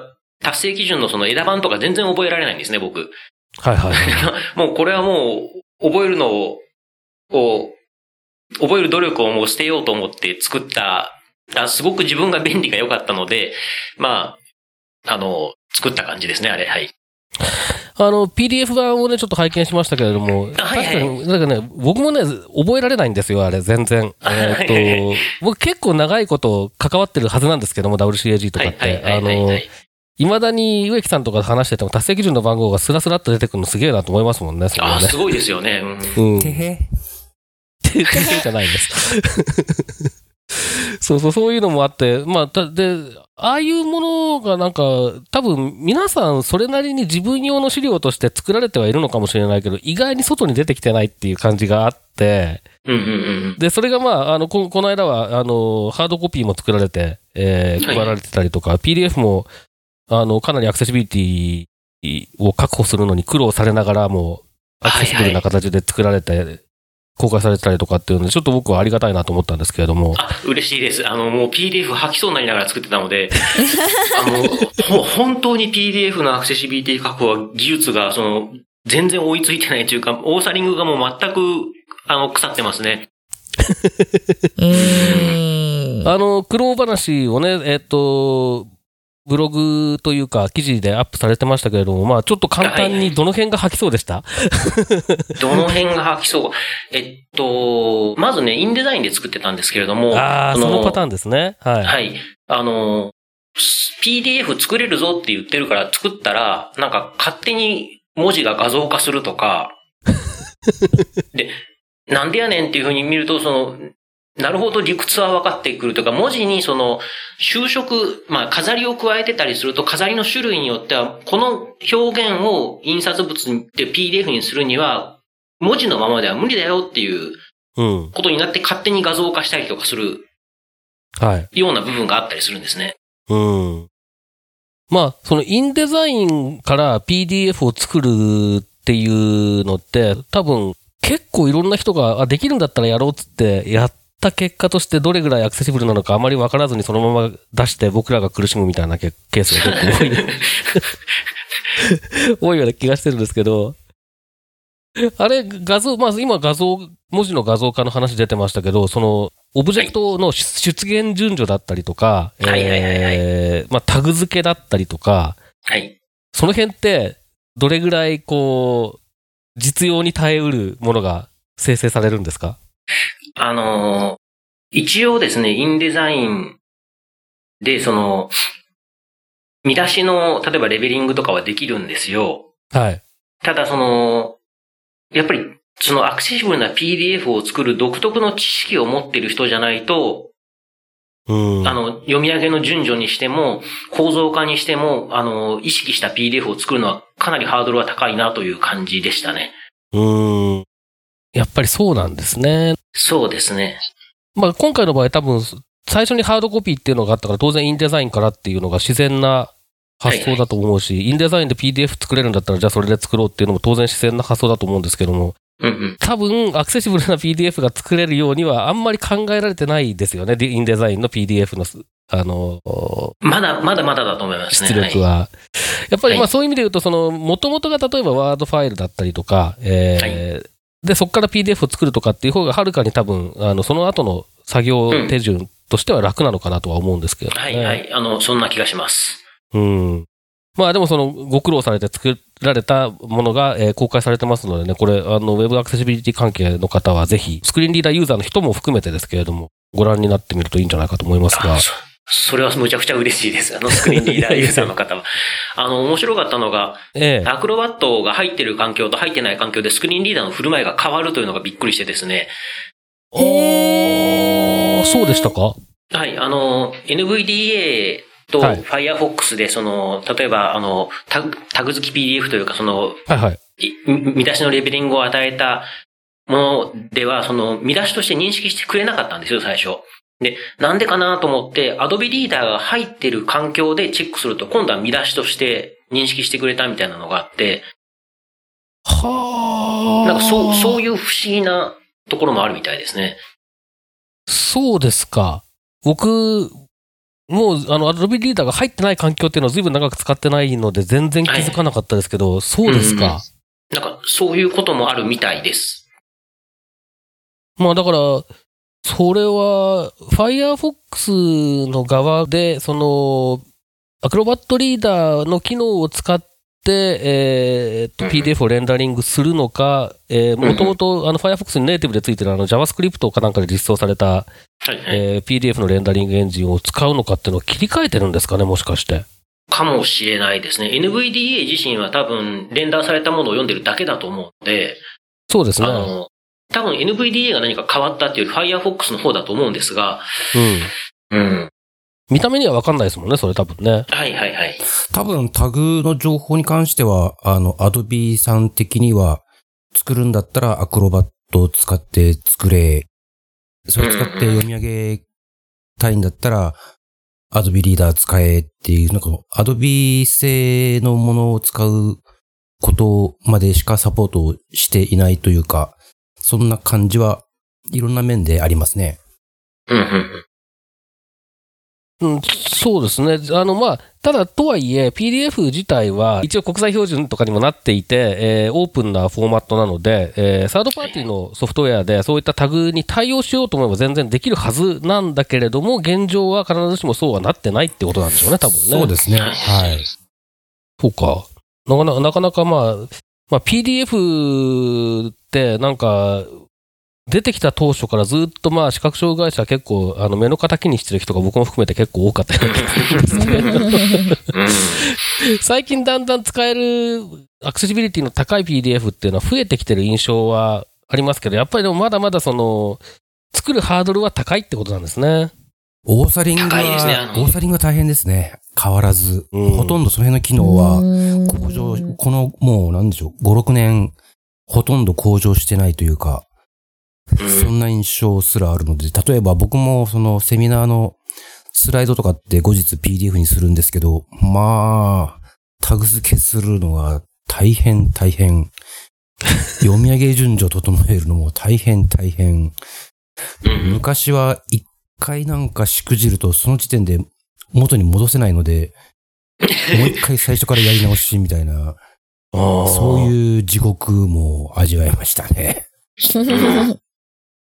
[0.41, 3.09] 達成基準のその枝番とか全然覚えられないんですね、僕。
[3.57, 3.95] はいはい。
[4.57, 5.49] もうこれはも
[5.81, 6.59] う、覚えるのを、
[7.31, 7.73] を
[8.59, 11.18] 覚える努力をもう捨てようと思って作った、
[11.55, 13.53] あすごく自分が便利が良かったので、
[13.97, 14.37] ま
[15.05, 16.89] あ、あの、作った感じですね、あれ、はい。
[18.01, 24.13] あの、PDF 版をね、ちょっと拝見しましたけれども、確はいはいかに、なんかね、僕もね、覚えられないんですよ、あれ、全然。
[24.23, 29.01] えーっと、僕結構長いこと関わってるはずなんですけども、WCAG とかって。
[29.03, 29.69] あのいはいはい、。
[30.17, 35.07] 未だに植木さんとか話してても達成基準の番号がスラスラっと出てくるのすげえなと思いますもんね、そこああ、はね。
[35.07, 35.81] すごいですよね。
[36.17, 36.41] うんうん。
[36.41, 36.73] てへ。
[36.73, 38.05] って
[38.43, 39.21] じゃないです。
[40.99, 42.97] そうそう、そういうのもあって、まあ、たで、
[43.35, 44.83] ああいうものがなんか、
[45.31, 52.61] 多分皆さんそれなりに自分用の資料として作られてはいるのかもしれないけど、意外に外に出てきてないっていう感じがあって。
[53.59, 59.45] で、それがまあ、あの、ここの間は、あの、ハードコピーも作られて、えーはい配られてたりとか、PDF も、
[60.09, 64.43] あの、かなりアクセシビリティを確保するのに苦労されながらも、
[64.81, 66.61] アクセシブルな形で作られて、
[67.19, 71.05] 公開されてたりとかっていうので、ちょっと僕はありがたいなと思ったんですけれども、あ、嬉しいです。
[71.05, 73.29] あの、もう PDF 吐きそうになりながら作ってたので、
[74.25, 74.47] あの、
[74.97, 78.53] ほ本当に PDF のアクセシビリティ確保は技術が、その、
[78.85, 81.39] 全然追いついてないというか、オーサリングがもう全く、
[82.07, 83.09] あの、腐ってますね。
[86.05, 88.67] あの、苦労話をね、えっ、と、
[89.29, 94.23] ブログというか記事でアップされてましたけれども、まあちょっと簡単にどの辺が吐きそうでした？
[95.39, 96.51] どの辺が吐きそう？
[96.91, 97.03] えっ
[97.37, 101.55] と、まずね、インデザインで作ってたんですけれども、ああ、そのパターンですね。
[101.61, 101.83] はい。
[101.85, 102.15] はい。
[102.47, 103.11] あの、
[104.03, 109.71] PDF 作れるぞって言ってるから作ったら、なんか勝手に文字が画像化するとか、
[111.33, 111.49] で、
[112.07, 113.75] なんでやねんっていうふうに見ると、その、
[114.37, 116.99] なるほど理屈は分かってくるとか、文字にその、
[117.39, 117.85] 修飾、
[118.29, 125.19] まあ飾りを加えてたりすると、飾りの種類によっては、この表現を印刷物で PDF にするには、
[125.59, 127.33] 文字のままでは無理だよっていう
[127.75, 128.11] うん。
[128.11, 130.25] ことになって勝手に画像化したりとかする
[131.19, 131.59] はい。
[131.59, 132.95] ような部分があったりするんですね。
[133.29, 133.87] うん。
[134.89, 138.09] まあ、そのインデザインから PDF を作る
[138.61, 150.11] っていうのって、多分結構いろんな人が、あ、できるんだったらやろうっつってやった結果としてどれぐらいアクセシブルなのかあまりわからずにそのまま出して僕らが苦しむみたいなケケースが結構多い。
[152.41, 153.75] 多いような気がしてるんですけど、
[155.17, 156.77] あれ、画像、まあ今画像、
[157.11, 166.01] 文字の画像化の話出てましたけど、その、オブジェクトの出出現順序だったりとか、えーまあタグ付けだったりとか、はい。
[166.33, 167.17] その辺って、
[167.55, 172.57] どれぐらいこう、実用に耐えうるものが生成されるんですか？
[173.39, 174.19] あのー
[174.71, 176.59] 一応ですね、インデザイン
[177.61, 178.29] で、その、
[179.63, 182.53] 見出しの、例えばレベリングとかはできるんですよ。
[182.71, 183.01] はい。
[183.43, 184.37] ただその、
[185.11, 185.39] やっぱり、
[185.79, 190.29] そのアクセシブルな PDF を作る独特の知識を持っている人じゃないと、
[191.27, 191.67] うん。
[191.67, 199.51] あの、読み上げの順序にしても、構造化にしても、あの、意識した PDF を作るのはかなりハードルは高いなという感じでしたね。
[199.93, 199.99] う
[200.59, 200.63] ん。
[201.39, 202.75] やっぱりそうなんですね。
[202.91, 203.79] そうですね。
[204.35, 205.41] まあ今回の場合多分、
[205.87, 209.49] 最初にハードコピーっていうのがあったから当然インデザインからっていうのが自然な
[209.99, 215.97] 発想だと思うし、インデザインで PDF 作れるんだったらじゃあそれで作ろうっていうのも当然自然な発想だと思うんですけども、うんうん。
[215.97, 220.35] 多分アクセシブルな PDF が作れるようにはあんまり考えられてないですよね。
[220.35, 221.79] でインデザインの PDF のす、
[222.11, 222.59] あの、
[223.21, 224.69] まだ、まだまだだと思いますね。
[224.69, 225.29] 出力は。
[225.89, 230.49] やっぱりまはいあそういう意味で言うと、その、元々が例えばワードファイルだったりとか、えー
[230.83, 237.41] で、そこから PDF を作るとかっていう方がはるかに多分、あの、その後の作業手順としては楽なのかなとは思うんですけど、ね。
[237.41, 237.93] はい、はい。
[237.93, 239.23] あの、そんな気がします。
[239.53, 240.05] うん。
[240.57, 251.59] まあでもその、ご苦労されて作られたものが、えー公開されてますのでね、これ、あの、ウェブアクセシビリティ関係の方はぜひ、スクリーンリーダーユーザーの人も含めてですけれども、ご覧になってみるといいんじゃないかと思いますがあ。
[252.11, 253.55] そそれはむちゃくちゃ嬉しいです。
[253.55, 255.03] あの、スクリーンリーダーユーザーの方は。
[255.55, 262.27] あの、面白かったのが、ええアクロバットが入ってる環境と入ってない環境でスクリーンリーダーの振る舞いが変わるというのがびっくりしてですね。
[263.15, 265.55] へーそうでしたか？
[265.91, 273.39] はい、あの、NVDA とはい Firefox で、その、例えば、あの、タグ、タグ付き PDF というか、その、はいはい。
[273.65, 275.63] い見出しのレベリングを与えた
[276.27, 279.79] ものでは、その、見出しとして認識してくれなかったんですよ、最初。
[280.19, 287.63] で、なんでかなと思って、Adobe リーダーが入ってる環境でチェックすると、今度は見出しとして認識してくれたみたいなのがあって、
[288.83, 290.07] はあ。
[290.07, 291.75] なんかそう、そういう不思議な
[292.09, 293.17] ところもあるみたいですね。
[294.27, 295.43] そうですか。
[295.83, 296.49] 僕、
[297.29, 303.21] もう、あの、アドビリーダーが入ってない環境っていうのは随分長く使ってないので、全然気づかなかったですけど、そうですか。
[303.71, 305.87] なんか、そういうこともあるみたいです。
[307.57, 307.99] まあだから、
[308.83, 313.41] それは、Firefox の側で、その、
[314.01, 316.25] アクロバットリーダーの機能を使って、
[317.03, 324.25] えーっと、うん PDF をレンダリングするのか、えー、もともと、あの、Firefox にネイティブでついてるあの、JavaScript かなんかで実装された。
[324.87, 329.05] えー PDF のレンダリングエンジンを使うのかっていうのを切り替えてるんですかね、もしかして。
[329.49, 330.69] かもしれないですね。
[330.69, 334.77] NVDA 自身は多分、レンダーされたものを読んでるだけだと思うので、
[335.29, 335.67] そうですね。
[335.67, 336.07] あの、
[336.51, 340.01] 多分 NVDA が何か変わったっていうより Firefox の方だと思うんですが、
[341.11, 341.19] うん。
[341.19, 341.49] うん。
[342.09, 343.85] 見た目にはわかんないですもんね、それ多分ね。
[343.87, 344.57] はいはいはい。
[344.91, 349.21] 多分タグの情報に関しては、あの、アドビさん的には、
[349.75, 352.87] 作るんだったらアクロバットを使って作れ。
[353.67, 355.03] それ使って読み上げ
[355.79, 356.55] たいんだったら、
[357.31, 361.99] アドビリーダー使えっていう、なんか、アドビ製のものを使う
[362.59, 365.75] ことまでしかサポートをしていないというか、
[366.29, 367.23] そんな感じは
[367.71, 368.99] いろんな面でありますね。
[369.67, 369.85] うんうん
[372.01, 372.15] うん。
[372.15, 373.19] うん、そうですね。
[373.35, 388.59] あの、まあ、ただ、とはいえ、PDF 自体は、一応国際標準とかにもなっていて、えーオープンなフォーマットなので、えーサードパーティーのソフトウェアで、そういったタグに対応しようと思えば全然できるはずなんだけれども、現状は必ずしもそうはなってないってことなんでしょうね、多分ね。
[388.59, 389.19] そうですね。
[389.19, 389.83] はい。
[390.79, 391.25] そうか。
[391.65, 392.75] なかなか、なかなかまあ、
[393.29, 396.23] まあ、PDF ってなんか、
[397.09, 404.39] 出てきた当初からずっとまあ視覚障害者結構あの目の敵にしてる人が僕も含めて結構多かったような気がするんですけど。
[404.39, 405.37] うん。
[405.41, 406.05] 最近だん。
[406.05, 406.23] だん。
[406.23, 407.03] 使える
[407.43, 412.79] アクセシビリティの高い PDF っていうのは増えてきてる印象はありますけど、やっぱりでもまだまだその、
[413.33, 414.81] 作るハードルは高いってことなん。
[414.81, 415.31] ですね。
[415.85, 418.39] オーサリング高いですねあは、のオーサリングは大変ですね。
[418.61, 419.27] 変わらず。
[419.31, 423.93] うんほとんどその辺の機能は、うん向上、このもうなんでしょう、5、6年、
[424.45, 426.23] ほとんど向上してないというか、
[427.41, 430.95] そんな印象すらあるので、例えば僕もそのセミナーの
[431.53, 435.29] スライドとかって後日 PDF にするんですけど、まあ、
[435.61, 438.51] タグ付けするのが大変大変。
[439.59, 442.53] 読み上げ順序整えるのも大変大変。
[443.45, 443.73] うん。
[443.73, 444.65] 昔は一
[444.99, 446.99] 回なんかしくじるとその時点で
[447.53, 448.73] 元に戻せないので、
[449.77, 451.75] もう一回最初からやり直しみたいな、
[452.33, 453.13] そうう。
[453.13, 455.67] いう地獄も味わいましたね。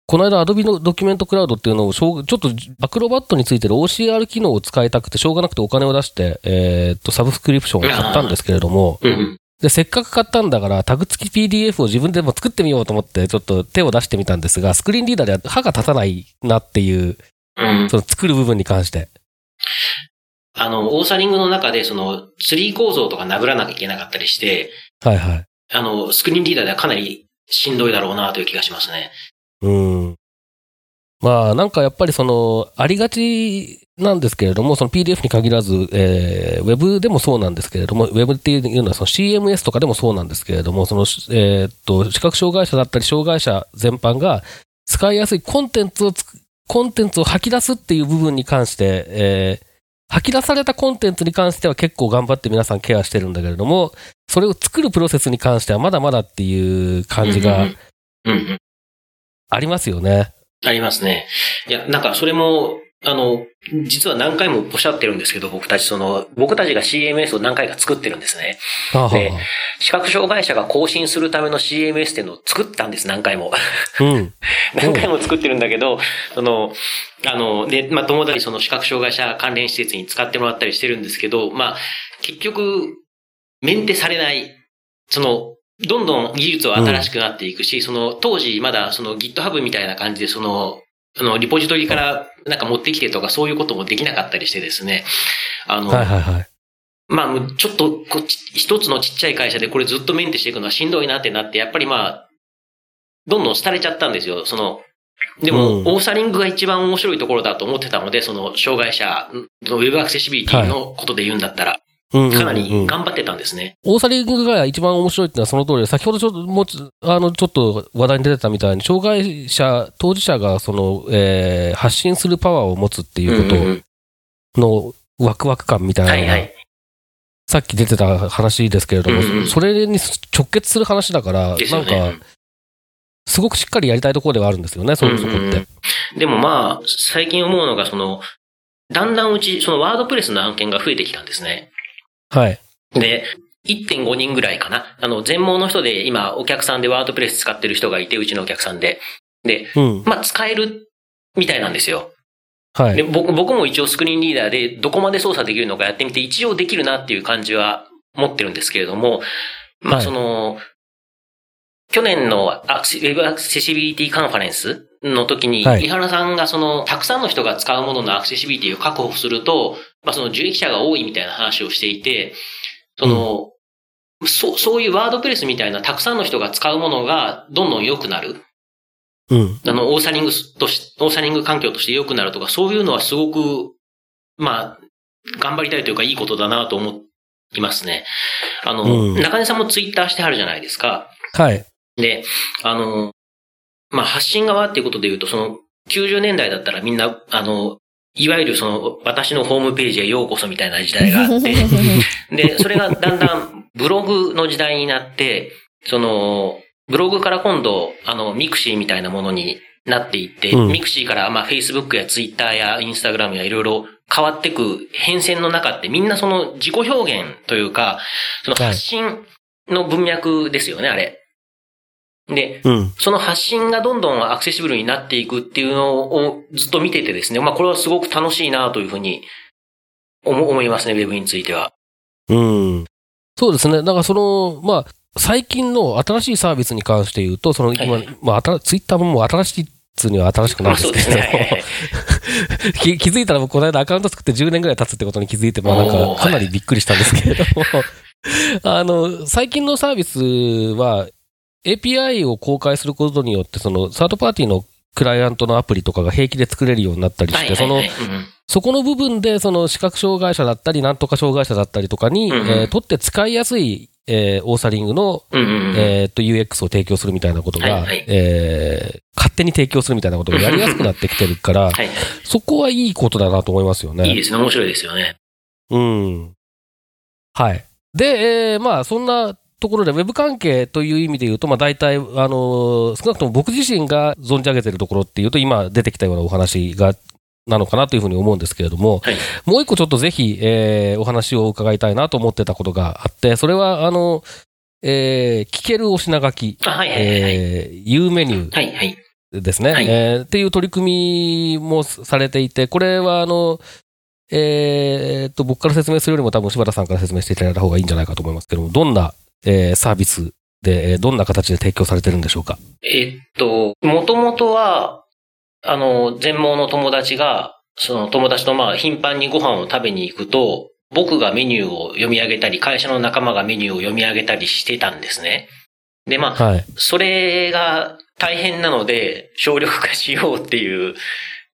[0.06, 9.38] この間、Adobe のドキュメントクラウドっていうのをちょっとアクロバットについてる OCR 機能を使いたくて、しょうがなくてお金を出して、えーっと、サブスクリプションを買ったんですけれども、うん。
[9.62, 17.16] で、せっかく買ったんだから、タグ付き PDF を自分でも作ってみようと思って、ちょっと手を出してみたんですが、スクリーンリーダーでは歯が立たないなっていう、
[17.56, 17.88] うん。
[17.88, 19.08] その作る部分に関して。
[20.54, 25.44] あの、オーサリングの中で、その、ツリー構造とか殴らなきゃいけなかったりして、はいはい。
[25.72, 29.12] あの、スクリーンリーダーではかなりしんどいだろうなという気がしますね。
[29.60, 30.16] うん。
[31.22, 44.42] まあ、なんかやっぱりその、ありがちなんですけれども、その PDF に限らず、えー、ウェブでもそうなんですけれども、ウェブっていうのはその CMS とかでもそうなんですけれども、その、えーっと、視覚障害者だったり、障害者全般が
[44.86, 49.72] 使いやすいコンテンツをつく、コンテンツを吐き出すっていう部分に関して、えー
[50.12, 53.92] 吐き出されたコンテンツに関しては結構頑張って皆さんケアしてるんだけれども、
[54.28, 57.66] それを作るプロセスに関してはまだまだっていう感じが。
[59.48, 60.34] ありますよね。
[60.64, 61.26] ありますね。
[61.68, 63.44] いや、なんかそれも、あの、
[63.84, 68.58] 実は何回もおっしゃってるんですけど、僕たちその、僕たちが CMS を何回か作ってるんですね。
[68.92, 69.32] はあはあで
[69.80, 73.52] 視覚障害者が更新するための CMS っていうのを作ったんです、何回も。
[73.98, 74.34] うん。
[74.74, 75.98] 何回も作ってるんだけど、
[76.34, 76.72] その、
[77.26, 81.76] あの、で、まあ、友達その視覚障害者関連施設に使ってもらったりしてるんですけど、まあ、
[82.20, 82.96] 結局、
[83.60, 84.54] メンテされない、
[85.08, 90.80] その、どんどん技術は新しくなっていくし、その、当時まだその GitHub みたいな感じで、その、
[91.18, 95.04] あの、リポジトリからなんか持ってきてとかそういうこともできなかったりしてですね、
[95.66, 96.48] あの、はいはいはい。
[97.08, 102.28] まあ、ちょっとこっち、一つのちっちゃい会社でこれずっとメンテしていくのはしんどいなってなって、やっぱりまあ、
[103.26, 104.46] どんどん廃れちゃったんですよ。
[104.46, 104.80] その、
[105.42, 109.28] でも、うんオーサリングが一番面白いところだと思ってたので、その、障害者
[109.62, 111.81] のウェブアクセシビリティのことで言うんだったら、うんうんうん
[112.12, 113.76] かなり頑張ってたんですね。
[113.84, 116.66] オーサリングが一番面白いってのはその通りで、先ほどちょっと、も
[117.02, 123.82] あの、ちょっと話題に出てたみたいに、障害者、当事者がその、えー発信するパワーを持つっていうこ
[124.56, 126.54] とのワクワク感みたいなはいはい。
[127.48, 129.98] さっき出てた話ですけれども、うんうんそれに
[130.32, 132.18] 直結する話だから、ですよなんね。
[132.20, 132.26] か、
[133.26, 135.56] すごくしっかりやりたいところではあるんですよね、そ、そこってうんうんう
[136.16, 136.18] ん。
[136.18, 138.20] でもまあ、最近思うのが、その、
[138.92, 141.71] だんだんうち、そのワードプレスの案件が増えてきたんですね。
[142.32, 142.58] はい。
[142.94, 143.24] で、
[143.66, 144.96] 1.5人ぐらいかな。
[145.00, 149.00] あの、全盲の人で今、お客さんでワードプレス使ってる人がいて、うちのお客さんで。
[149.44, 150.02] で、うん。
[150.04, 150.88] まあ、使える
[151.36, 152.10] みたいなんですよ。
[152.76, 153.02] で、はい。
[153.04, 159.20] 僕、僕も一応スクリーンリーダーでどこまで操作できるのかやってみて、一応できるなっていう感じは持ってるんですけれども、
[159.80, 160.58] まあ、はいその、
[161.92, 172.34] 去年のアクセウェブアクセシビリティカンファレンスの時に、はい井原さんがその、たくさんの人が使うもののアクセシビリティを確保すると、まあ、その受益者が多いみたいな話をしていて、
[172.98, 173.52] その、
[174.26, 178.42] そう、そういうワードプレスみたいなたくさんの人が使うものがどんどん良くなる。
[179.30, 179.60] うん。
[179.66, 183.74] あの、オーサリングとし、オーサリング環境として良くなるとか、そういうのはすごく、
[184.36, 184.78] まあ、
[185.38, 187.02] 頑張りたいというか、いいことだなと思
[187.54, 188.04] いますね。
[188.64, 191.08] あの、うん中根さんもツイッターしてはるじゃないですか。
[191.32, 191.64] はい。
[191.96, 192.24] で、
[192.62, 193.12] あの、
[193.90, 195.58] まあ、発信側っていうことで言うと、その、
[195.90, 197.78] 90年代だったらみんな、あの、
[198.14, 201.54] いわゆるその、私のホームページへようこそみたいな時代があって、
[202.34, 205.52] で、それがだんだんブログの時代になって、
[205.84, 210.68] その、ブログから今度、あの、 mixi みたいなものになっていって、うん。
[210.68, 217.98] ミクシーから、まあ、Facebook や Twitter や Instagram やいろいろ変わってく変遷の中ってみんなその自己表現というか、
[218.44, 219.24] その発信
[219.68, 221.21] の文脈ですよね、あれ。
[222.34, 222.92] で、うん。
[222.98, 229.22] その発信がどんどんアクセシブルになっていくっていうのをずっと見ててですね、まあこれはすごく楽しいなというふうに
[230.24, 231.72] 思思いますね、ウェブについては。
[232.28, 232.84] うん。
[233.36, 233.78] そうですね。
[233.78, 239.66] だからその、まあ、最近の新しいサービスに関して言うと、その今、はいまあ、新ツイッターももう新しいっ
[239.96, 241.62] つうには新しくないんですけれどね
[242.80, 247.64] 気気づいたら僕この間アカウント作って10年ぐらい経つってことに気づいて、まあなんかかなりびっくりしたんですけれども、
[248.62, 250.20] あの、最近のサービス
[250.78, 251.08] は
[251.64, 257.80] API を公開することによって、そのサードパーティーのクライアントのアプリとかが平気で作れるようになったりして、その
[258.48, 265.22] そこの部分で、その視覚障害者だったり、なんとか障害者だったりとかに、えー取って使いやすい、えーオーサリングの、
[265.78, 271.70] えーっと、UX を提供するみたいなことが、えー勝手に提供するみたいなことがやりやすくなってきてるから。
[272.24, 274.08] そこはいいことだなと思いますよね。
[274.08, 275.16] いいですね、面白いですよね。
[275.70, 276.32] うん。
[277.34, 277.64] はい。
[277.94, 286.94] で、えーまあ、そんなところで、ウェブ関係という意味で言うと、まあ、大体、あのー少なくとも僕自身が存じ上げているところっていうと、今出てきたようなお話が、
[287.46, 294.22] なのかなというふうに思うんですけれども、はいもう一個ちょっとぜひ、えーお話を伺いたいなと思ってたことがあって、それは、あの、
[294.82, 297.06] えー聞けるお品書き、あ、はいはいはい。
[297.08, 298.96] えー、U メニュー、はいはい。
[299.32, 299.72] ですね。
[299.72, 303.60] はいえーっていう取り組みもされていて、これはあの、
[304.34, 309.12] えーっと、僕から説明するよりも多分柴田さんから説明していただいた方がいいんじゃないかと思いますけども、どんな、
[309.44, 310.32] えーサービス
[310.62, 312.58] で、えーどんな形で提供されてるんでしょうか？
[312.82, 315.04] えっと、もともとは、
[315.64, 325.48] あの、全盲の友達が、その友達とまあ頻繁にご飯を食べに行くと、僕がメニューを読み上げたり、会社の仲間がメニューを読み上げたりしてたんですね。
[326.06, 326.64] で、まあ、はい。
[326.76, 330.94] それが大変なので、省力化しようっていう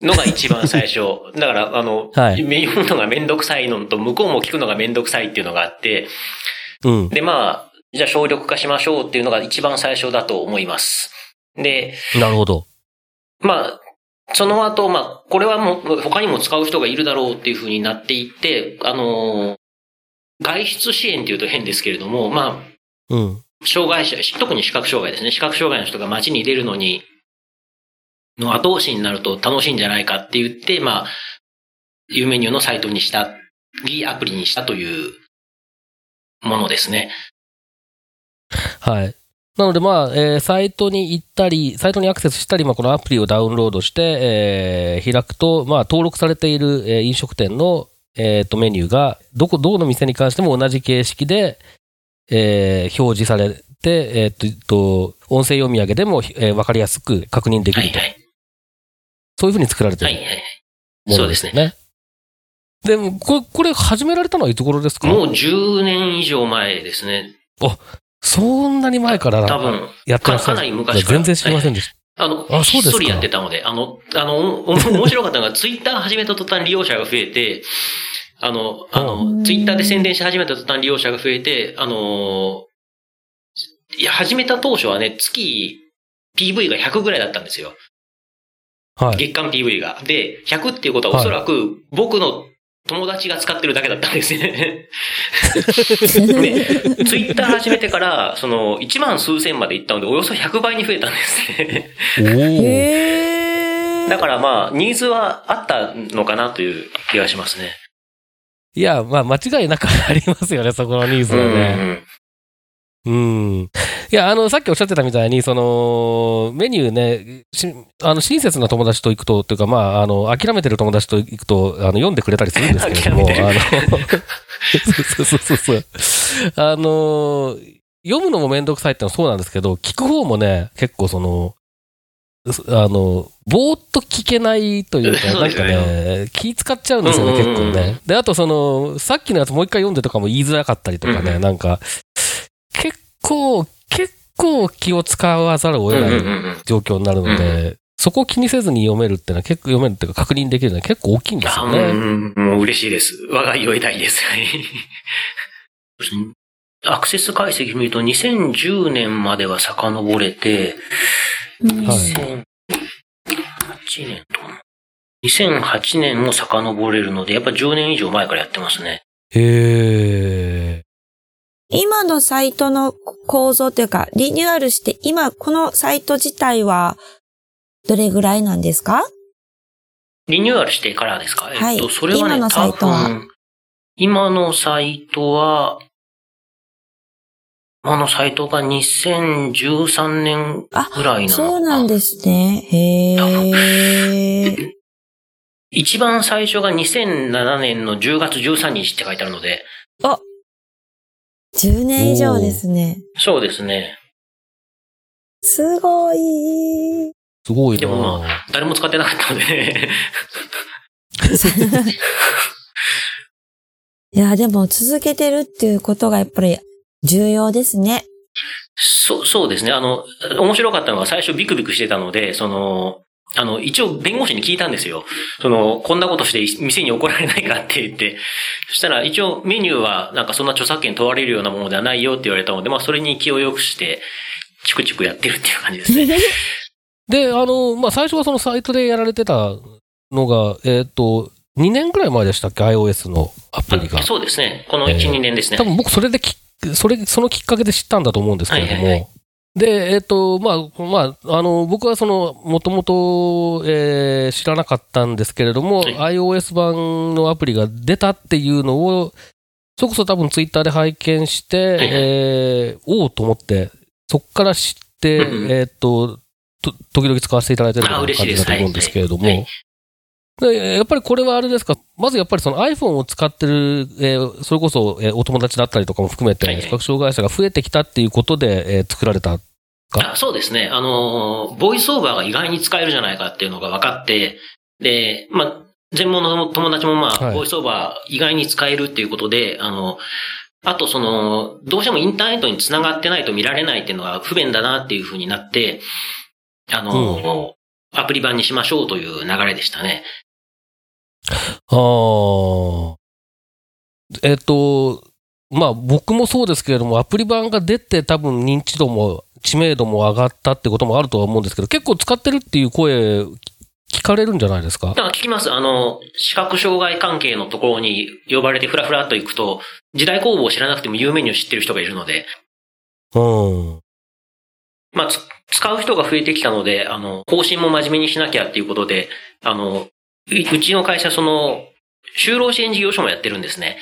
[0.01, 1.01] のが一番最初。
[1.39, 6.07] だから、あの、はい読むのがめんどくさいのと、向こうも聞くのがめんどくさいっていうのがあって、
[6.85, 7.09] うん。
[7.11, 7.66] で、まあ、
[7.97, 11.11] じゃあ省力化しましょうっていうのが一番最初だと思います。
[11.57, 12.67] で、なるほど。
[13.41, 13.81] まあ、
[14.35, 19.57] その後、まあ、これはもう、他にも使う人がいるだろうっていう風になっていって、あの、
[20.43, 22.63] 外出支援っていうと変ですけれども、ま
[23.11, 23.43] あ、うん。
[23.65, 25.31] 障害者、特に視覚障害ですね。
[25.31, 27.03] 視覚障害の人が街に出るのに、
[28.39, 31.07] の後押しになると楽しいんじゃないかって言って、まあ、
[32.11, 33.35] いうメニューのサイトにした
[33.85, 35.13] り、アプリにしたという
[36.43, 37.11] ものですね。
[38.81, 39.15] はい。
[39.57, 51.59] なので、まあ、えーサイトに行ったり、サイトにアクセスしたり、まあ、このアプリをダウンロードして、えー開くと、まあ、登録されている、えー飲食店の、えーと、メニューが、どこ、どの店に関しても同じ形式で、
[52.31, 57.99] えー表示されて、えーっとえっと、音声読み上げでも、えかりやすく確認できると。
[57.99, 58.17] はいはい。
[59.39, 60.43] そういうふうに作られてるはいはい。
[61.07, 61.75] ものですね。
[62.85, 65.09] でも、これ、これ始められたのはいつ頃ですか？
[65.09, 67.35] もう10年以上前ですね。
[68.27, 72.25] そんなに前から多分、やってらっしゃるかかなり昔から全然知りませんでした。
[72.25, 77.63] あの、あそうですかひっそりやってたので、あの、あの、面白かったのが、 ツイッター始めた途端利用者が増えて、
[78.41, 82.67] あの、あうんの、ツイッターで宣伝し始めた途端利用者が増えて、あの、
[83.99, 85.79] いや、始めた当初はね、月
[86.37, 87.75] PV が100ぐらいだったんですよ。
[88.97, 89.17] はい。
[89.17, 90.01] 月間 PV が。
[90.05, 92.45] で、100っていうことはおそらく僕の
[92.87, 94.89] 友達が使ってるだけだったんですね。
[95.55, 95.65] で、
[97.05, 101.91] ツイッター始めてから、その、1万数千まで行ったので、およそ100倍に増えたんですね。
[104.09, 107.73] だからまあ、ニーズはあったのかなという気がしますね。
[108.75, 112.03] いや、まあ、間違いなくありますよね、そこのニーズはね。
[113.07, 113.71] うん。
[114.13, 123.53] いや、あの、さっきおっしゃってたみたいに、その、メニューね、しあの、親切な友達と行くと、というか、まあ、あの、諦めてる友達と行くと、あの、読んでくれたりするんですけれども、 あ諦の
[125.17, 125.85] そうそうそうそう。
[126.57, 127.57] あの、
[128.05, 131.55] 読むのもめんどくさいってのはそうなんですけど、聞く方もね、結構その、
[132.53, 138.01] すあの、ぼーっと聞けないというか、なんかね、気使っちゃうんですよね、結構ね。
[138.07, 141.81] で、あとその、さっきのやつもう一回読んでとかも言いづらかったりとかね、なんか、
[142.73, 146.57] 結構、結構気を使わざるをうん得ない。
[146.65, 151.79] 状況になるので、そこを気にせずに読めるっていうのは結構読めるっていうか確認できるのは結構大きいんですよあね。
[151.79, 153.27] うんもう嬉しいです。
[153.31, 154.23] 我が家を得たいです。
[154.25, 154.47] はい
[156.85, 160.77] アクセス解析見ると2010年までは遡れて、
[161.61, 162.45] うんはい
[163.97, 164.61] 2008年とかな。
[165.25, 169.03] 2008年も遡れるので、やっぱ10年以上前からやってますね。
[169.31, 169.41] へ
[171.69, 172.93] 今のサイトの
[173.27, 176.97] 構造というか、リニューアルして、今このサイト自体は、
[177.89, 179.05] どれぐらいなんですか？
[180.29, 181.47] リニューアルしてからですか？
[181.47, 183.21] はいえっと、それはね、今のサイトは。
[183.97, 185.79] 今のサイトは、
[187.85, 192.67] 今のサイトが2013年あぐらいなのかそうなんですね。
[192.71, 194.73] へー。
[195.71, 199.65] 一番最初が2007年の10月13日って書いてあるので、
[201.57, 202.99] 10年以上ですね。
[203.17, 203.99] そうですね。
[205.43, 206.19] すごい。
[206.19, 207.13] ー。
[207.47, 209.89] すごいでもなまあ、誰も使ってなかったので、
[214.13, 216.59] いや、でも続けてるっていうことがやっぱり
[217.05, 218.05] 重要ですね。
[218.75, 219.73] そう、そうですね。
[219.73, 220.05] あの、
[220.39, 223.06] 面白かったのが最初ビクビクしてたので、その、
[223.37, 225.05] あの、一応弁護士に聞いたんですよ。
[225.41, 228.17] その、こんなことして店に怒られないかって言って。
[228.69, 234.01] そしたら一応メニューはなんかそんな著作権問われるようなものではないよって言われたので、まあそれに気を良くして、
[234.65, 236.19] チクチクやってるっていう感じですね。
[237.09, 239.53] で、あの、まあ、最初はそのサイトでやられてた
[240.11, 244.03] のが、えっ、と、2年くらい前でしたっけ ?iOS のアプリが。
[244.03, 244.67] そうですね。
[244.69, 245.63] この1、えー2年ですね多。
[245.63, 246.37] 分僕それでき、
[246.75, 248.83] それ、そのきっかけで知ったんだと思うんですけれども。
[248.83, 249.07] はいはいは
[249.57, 256.17] で、えっ、と、まあ、まあ、あの、僕はその、もともと、えー知らなかったんですけれども、はい。
[256.17, 259.15] iOS 版のアプリが出たっていうのを、
[259.79, 261.89] それこそ多分ツイッターで拝見して、いはい。
[261.91, 263.71] えーおおと思って、
[264.11, 266.19] そこから知って、えっ、と、
[266.63, 269.37] と、時々使わせていただいてるよう感じだと思うんですけれども、はい。
[269.37, 269.47] はい。
[270.39, 279.39] でやっぱりこれはあれですか、まずやっぱりその iPhone を使ってる、えーそれこそ、えーお友達だったりとかも含めて、視覚障害者が増えてきたっていうことで、えー作られた。
[279.95, 280.69] あそうですね。
[280.71, 284.39] あの、ボイスオーバーが意外に使えるじゃないかっていうのが分かって、
[284.81, 285.63] で、まあ、
[285.93, 289.99] 全盲の友達もまあ、はいボイスオーバー意外に使えるっていうことで、あの、
[290.65, 295.81] あとその、どうしてもインターネットに繋がってないと見られないっていうのが不便だなっていう風になって、
[296.73, 297.55] あの、
[297.93, 300.03] アプリ版にしましょうという流れでしたね。
[301.71, 302.97] ああ。
[304.23, 305.03] えっと、
[305.51, 314.89] まあ僕もそうですけれども、アプリ版が出て多分認知度も知名度も上がったってこともあるとは思うんですけど、結構使ってるっていう声聞かれるんじゃないですか？
[314.89, 315.53] だから聞きます。
[315.53, 319.61] あの、視覚障害関係のところに呼ばれてふらふらっと行くと、
[319.95, 322.27] 時代工房を知らなくても有名に知ってる人がいるので、
[323.15, 323.81] うん。
[324.93, 329.09] まあ、つ使う人が増えてきたので、あの、更新も真面目にしなきゃっていうことで、
[329.45, 329.89] あの、う
[330.29, 331.65] うちの会社、その、
[332.19, 333.79] 就労支援事業所もやってるんですね。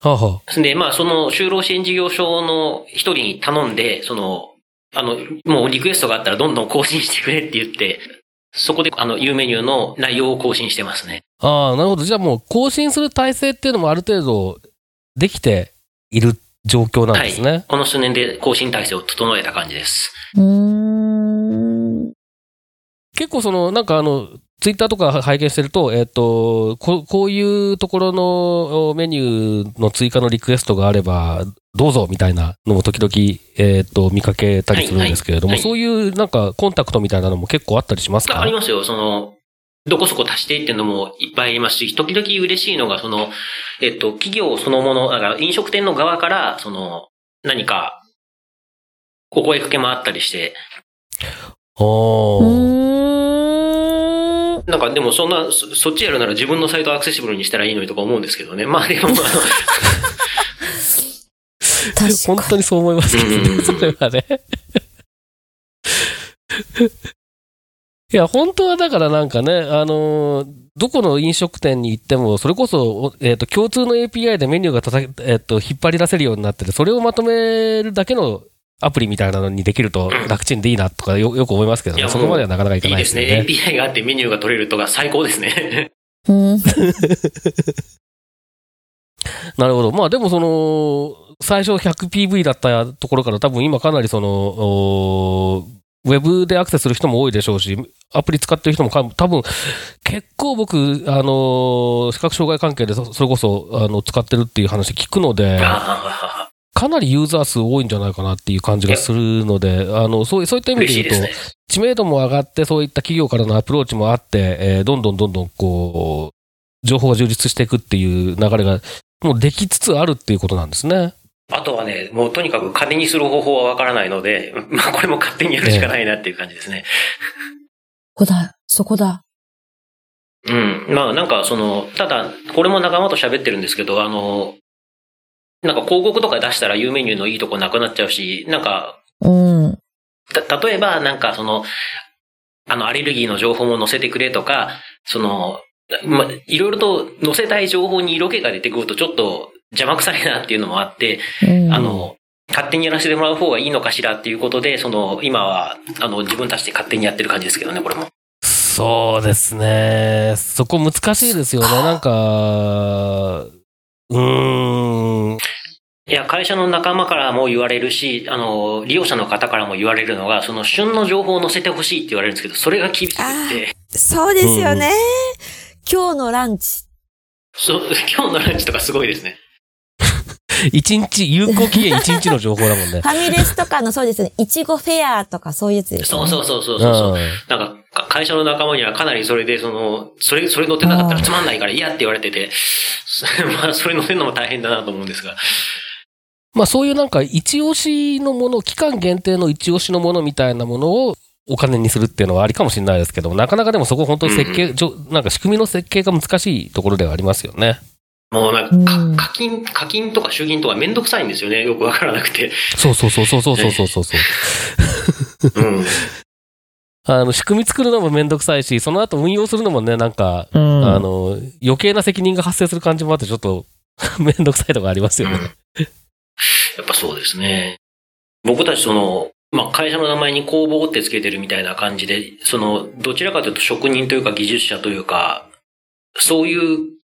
[0.00, 4.55] はあはで、まあ、その就労支援事業所の一人に頼んで、その、
[4.94, 8.00] あの、もうリクエストがあったらどんどん更新してくれって言って、
[8.52, 11.22] そこで、あの、U メニューの内容を更新してますね。
[11.40, 11.48] あ。
[11.48, 12.04] ああ、なるほど。
[12.04, 14.58] じゃあもう更新する体制っていうのもある程度
[15.14, 15.74] できて
[16.10, 17.64] いる状況なんですね。
[17.68, 20.12] この数年で更新体制を整えた感じです。
[20.36, 22.12] うーん。
[23.16, 24.28] 結構その、なんかあの、
[24.60, 31.44] ツイッターとか拝見してると、えっ、とこ、こういうところのおメニューの追加のリクエストがあれば、
[31.74, 38.40] どうぞみたいなのも時々、えっ、と、見かけたりするんですけれども、はいはいそういうなんかコンタクトみたいなのも結構あったりしますか？
[38.40, 39.34] ありますよ、その、
[39.84, 43.28] どこそこ足してっていうのもいっぱいありますし、時々嬉しいのが、その、
[43.80, 47.08] えっと、企業そのもの、だから飲食店の側から、その、
[47.44, 48.02] 何か、
[49.30, 50.54] お声かけもあったりして、
[51.78, 52.44] おー。
[52.44, 52.85] うーん。
[54.66, 58.66] なんかでもそんな、そそっちやるなら自分のサイトをアクセシブルにしたらいいのにとか思うんですけどね。
[58.66, 59.24] まあでも、あの、確
[62.26, 64.24] 本か当にそう思いますけどね、うんそれはね。
[68.12, 78.42] いや、本当はだからなんかね、あのーどこの飲食店に行っても、それこそ、おえっ、と、共通の API でメニューがたたえっ、と、引っ張り出せるようになってて、それをまとめるだけの
[78.80, 83.48] アプリみたいなのにできると楽ちんでいいなとかよよく思いますけどね、そこまではなかなかいかいいですすないでよね。
[83.48, 83.54] ね。
[83.54, 85.90] API があってメニューが取れるとか最高ですね。
[86.28, 86.34] に。
[86.34, 86.62] うん。
[89.56, 89.92] なるほど。
[89.92, 95.64] まあでもその、最初 100PV だったところから多分今かなりその、
[96.04, 97.76] ウェブでアクセスする人も多いでしょうし、
[98.12, 99.42] アプリ使ってる人もか多分
[100.04, 100.76] 結構僕、
[101.08, 111.28] あのー視覚障害関係でそそれこそ、あの、使ってるっていう話聞くので、あかなりユーザー数多いんじゃないかなっていう感じがするので、あの、そうそういった意ー味で言うと。
[111.68, 118.82] 知名度も上がって、そういった企業からのアプローチもあって、えーどんどんどんどんこう、情報が充実していくっていう流れが、
[119.24, 121.14] もうできつつあるっていうことなんですね。
[121.50, 126.84] あとはね、もうとにかく金にする方法はわからないので、 まあこれも勝手にやるしかないなっていう感じですね。
[128.12, 129.22] ここだ、そこだ。
[130.46, 130.86] うん。
[130.90, 134.56] まあなんかその、ただ、これも仲間と喋ってるんですけど、あの、
[135.66, 139.78] なんか広告とか出したら U メニューのいいとこなくなっちゃうし、なんか、うん。
[140.32, 141.64] た、例えばなんかその、
[142.68, 144.70] あのアレルギーの情報も載せてくれとか、
[145.04, 145.60] その、
[146.04, 151.72] ま、いろいろと載せたい情報に色気が出てくるとちょっと邪魔くさいなっていうのもあって、うん。
[151.72, 152.16] あの、
[152.48, 158.08] 勝手にやらせてもらう方がいいのかしらっていうことで、その、今は、あの、自分たちで勝手にやってる感じですけどね、これも。
[158.42, 160.34] そうですね。
[160.36, 161.68] そこ難しいですよね。
[161.68, 163.46] なんか、
[164.10, 165.38] うーん。
[166.08, 174.92] いや、会社の仲間からも言われるし、あの、利用者の方からも言われるのが、その旬の情報を載せてほしいって言われるんですけど、それが厳しくって、そうですよね。
[175.90, 176.84] 今日のランチ。
[177.56, 177.82] そう、
[178.16, 179.36] 今日のランチとかすごいですね。
[180.72, 183.08] 一日、有効期限一日の情報だもんねフ。
[183.08, 184.32] ァミレスとかのそうですね。
[184.38, 186.30] いちごフェアとかそういうやつですよね。
[186.30, 187.14] そうそうそうそうそう。
[187.14, 192.50] うんなんか、か会社の仲間にはかなりそれで、その、それ、それ載ってなかったらつまんないから嫌って言われてて、
[193.60, 195.34] まあ、それ載せるのも大変だなと思うんですが。
[196.56, 201.14] まあそういうなんか一押しのもの、期間限定の一押しのものみたいなものを
[201.46, 207.78] お金にするっていうのはありかもしれないですけども、なかなかでもそこ本当に設計、じょなんか仕組みの設計が難しいところではありますよね。
[208.30, 211.62] もうなんか、うんか課金、課金とか集金とかめんどくさいんですよね。
[211.62, 212.50] よくわからなくて。
[212.76, 215.62] そうそうそうそうそうそうそうそうそう。
[215.62, 215.84] うん。
[217.04, 220.84] あの、仕組み作るのもめんどくさいし、その後運用するのもね、なんか、うん。
[220.84, 223.66] あの、余計な責任が発生する感じもあって、ちょっと
[224.18, 225.38] めんどくさいとこありますよね。
[226.76, 227.78] やっぱそうですね。
[228.42, 235.48] 僕たちその、まあ、会社の名前に工房ってつけてるみたいな感じで、その、どちらかというと職人というか技術者というか、
[236.16, 236.96] そういう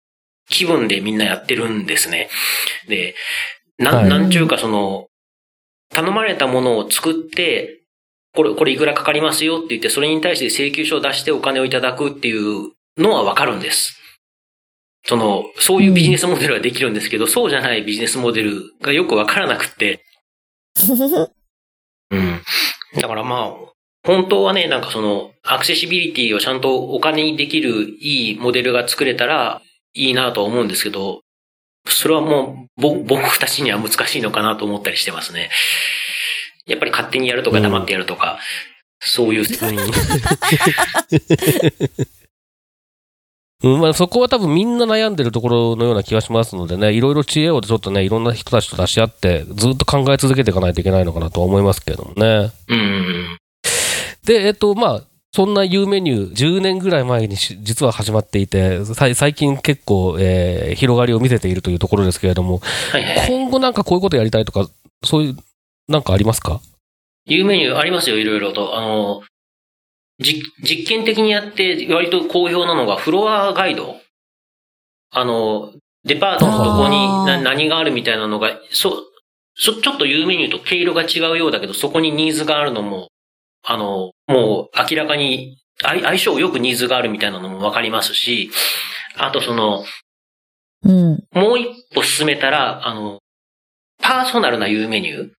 [0.48, 2.28] 気分でみんなやってるんですね。
[2.88, 3.14] で、
[3.78, 5.06] なはいん、なんちゅうかその、
[5.90, 7.80] 頼まれたものを作って、
[8.34, 14.01] これ、これいくらかかりますよって言って、それに対して請求書を出してお金をいただくっていうのはわかるんです。
[15.04, 20.04] その、そういうビジネスモデルはできるんですけど、そうじゃないビジネスモデルがよくわからなくって、
[22.10, 22.42] うん。
[23.00, 23.72] だからまあ、
[24.04, 29.62] 本当はね、なんかその、アクセシビリティをちゃんとお金にできるいいモデルが作れたら
[29.94, 31.22] いいなとは思うんですけど、
[31.86, 35.50] それはもう、ぼ、僕たちには難しいのかなと思ったりしてますね。
[36.66, 38.38] やっぱり勝手にやるとか黙ってやるとか、
[39.00, 39.44] そういう、
[43.62, 52.50] うん、まあそこは多分みんな悩んでるところのような気がしますのでね、いろいろ知恵をちょっとね、いろんな人たちと出し合って、ずっと考え続けていかないといけないのかなとは思いますけれどもね。
[52.68, 53.38] うん。
[54.24, 55.02] で、えっと、まあ、
[55.34, 58.80] そんな U メニュー、10年ぐらい前にし実は始まっていて、
[59.14, 62.60] 最近結構、えー広がりを見せているというところですけれども、
[62.90, 63.28] はいはい。
[63.28, 64.68] 今後なんかこういうことやりたいとか、
[65.04, 65.36] そういう、
[65.88, 66.60] なんかありますか？
[67.26, 68.76] いうメニューありますよ、いろいろと。
[68.76, 69.26] あの、じ、
[70.18, 73.96] 実験的にやって割と好評なのがフロアガイド。
[75.10, 75.72] あの、
[76.04, 79.04] デパートのどこに何があるみたいなのが、そ、
[79.54, 83.08] そ、ちょっというメニューと毛色が違うようだけど、そこにニーズがあるのも、
[83.62, 88.50] あの、もう明らかに相相性よくニーズがあるみたいなのもわかりますし、
[89.16, 89.84] あとその、
[90.84, 91.24] うん。
[91.32, 93.20] もう一歩進めたら、あの、
[94.00, 95.30] パーソナルないうメニュ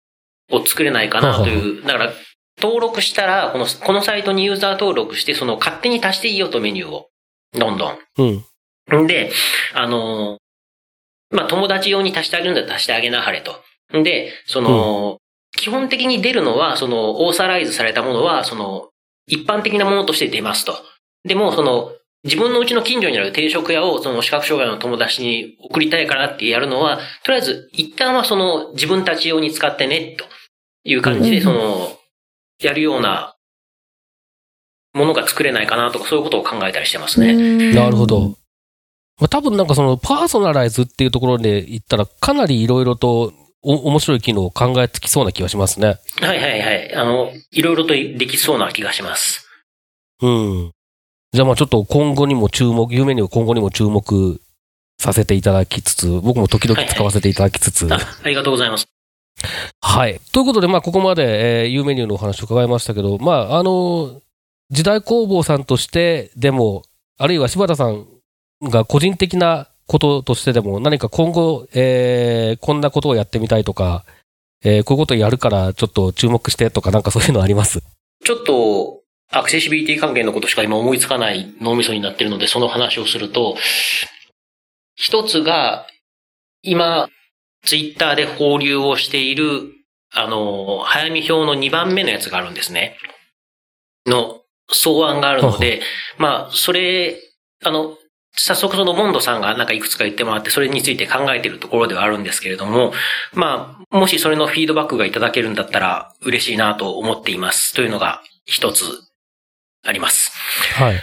[0.50, 2.12] ーを作れないかなという、 だから、
[2.60, 7.08] 登録したら、この、このサイトにユーザー登録して、その勝手に足していいよとメニューを。
[7.52, 8.22] どんどう
[8.96, 9.02] ん。
[9.04, 9.06] ん。
[9.06, 9.30] で、
[9.74, 10.38] あの、
[11.30, 13.56] まあ、友達用に足してあげるんだったら足してあげなはれと。
[13.92, 15.18] で、その、
[15.56, 18.88] 基本的に出るのは、その、オーサライズされたものは、その、
[19.26, 20.76] 一般的なものとして出ますと。
[21.24, 21.92] でも、その、
[22.24, 30.24] 自分のうちの近所にある定食屋をその視覚障害の友達に送りたいからってやるのは、とりあえず一旦はその自分たち用に使ってね、と
[30.84, 31.98] いう感じで、うんその、
[32.60, 33.34] やるような
[34.92, 37.74] ものが作れないかなとか、そういうことを考えたりしてますね。
[37.74, 38.36] なるほど。。
[39.20, 43.32] まあ、多分なんかそのパーソナライズっていうところで言ったら、かなりいろいろと
[43.62, 45.98] お面白い機能を考えつきそうな気がしますね。
[46.20, 46.94] はいはいはい。
[46.94, 49.46] あの、いろいろとできそうな気がします。
[50.22, 50.72] うん。
[51.32, 54.40] じゃあまあちょっと今後にも注目、有名に今後にも注目
[55.00, 58.86] させていただきつつ、僕も時々使わせていただきつつ、あありがとうございます。
[59.80, 60.20] はい。
[60.32, 64.20] ということで、まあ、ここまで、えー、U メニューのお話を伺いましたけど、まあ、あの、
[64.70, 66.82] 時代工房さんとしてでも、
[67.18, 68.06] あるいは柴田さん
[68.62, 74.04] が個人的なこととしてでも、何か今後、えー、こんなことをやってみたいとか、
[74.64, 77.82] えー、こういうことをやるからちょっと注目してとか、なんかそういうのあります？
[78.24, 83.56] ちょっと、アクセシビリティ関係のことしか今思いつかない脳みそになってるので、その話をすると、
[84.94, 85.86] 一つが、
[86.62, 87.08] 今、
[87.64, 89.72] ツイッターで放流をしている、
[90.12, 92.96] あの、早見表の2番目のやつがあるんですね。
[94.06, 95.80] の、草案があるので、
[96.18, 97.18] まあ、それ、
[97.62, 97.96] あの、
[98.36, 102.92] 早速そのモンドさんがなんかいくつか言ってもらって、それについて考えているところではあるんですけれども、
[103.32, 107.74] まあ、もしそれのフィードバックがいただけるんだったら嬉しいなと思っています。
[107.74, 108.84] というのが一つ
[109.84, 110.32] あります。
[110.74, 111.02] はい。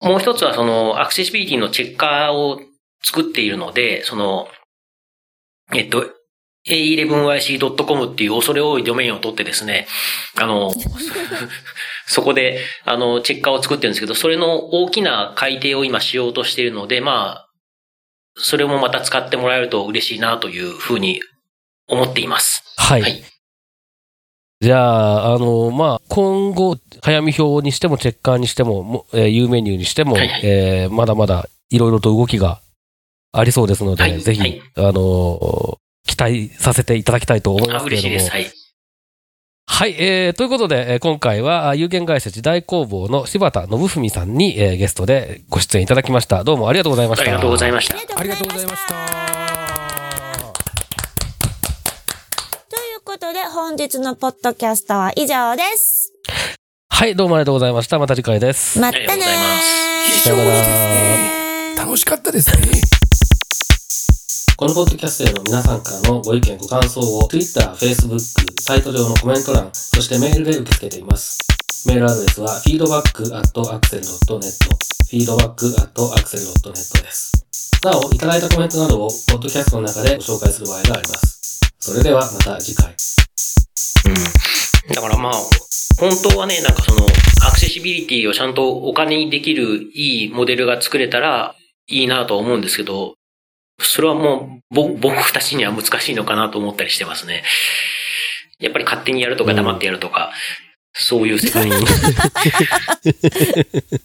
[0.00, 2.60] もう一つはそのアクセシビリティのチェッカーを
[3.02, 4.48] 作っているので、その、
[5.74, 6.06] えっと、
[6.66, 9.86] a11yc.com っていう恐れ多いドメインを取ってですね、
[10.36, 10.72] あの、
[12.06, 17.48] そこで、あの、チェッカーを作ってるんですけど、それの大きな改定を今しようとしているので、まあ、
[18.36, 21.20] それもまた使ってもらえると嬉しいなというふうに
[21.86, 22.62] 思っています。
[22.76, 23.02] はい。
[23.02, 23.22] はい
[24.60, 32.60] じゃあ、あの、まあ、今後、早見表にしても、チェッカーにしても、もえー、U メニューにしても、はいはいえーまだまだいろいろと動きが
[33.32, 38.08] ありそうですので、はいぜひ、はいあの、期待させていただきたいと思いまあ、すけれども。
[38.08, 38.30] 嬉しいです。
[38.30, 38.50] はい。
[39.70, 46.42] はい、えー、ということで、えー今回は、あ有限会社時代工房の柴田信文さんに、えーゲストでご出演いただきました。
[46.42, 47.22] どうもありがとうございました。
[47.24, 47.96] ありがとうございました。
[47.96, 48.94] ありがとうございました。
[52.70, 56.12] ということで、本日のポッドキャストは以上です。
[56.88, 57.98] はい、どうもありがとうございました。
[57.98, 58.80] また次回です。
[58.80, 61.76] またねありがとうございますさようならー。
[61.76, 63.07] 楽しかったですね。
[64.58, 68.18] このポッドキャストへの皆さんからのご意見、ご感想を Twitter、Facebook、
[68.60, 71.38] サイト上のコメント欄、そしてメールで受け付けています。
[71.86, 74.42] メールアドレスは feedback.axel.net
[75.14, 77.46] feedback.axel.net です。
[77.84, 81.60] なお、いただいたコメントなどをポッドキャストの中でご紹介する場合があります。
[81.78, 82.88] それではまた次回。
[82.88, 84.14] うん。
[84.92, 85.32] だからまあ、
[86.00, 87.06] 本当はね、なんかその、
[87.46, 91.54] アクセシビリティをちゃんとお金にできるいいモデルが作れたら
[91.86, 93.17] いいなと思うんですけど、
[93.80, 97.44] それはもう、ぼ、僕たちには難しいのかなと思ったりしてますね。
[98.58, 100.32] やっぱり勝手にやるとか黙ってやるとか、
[100.92, 101.70] そういう世界。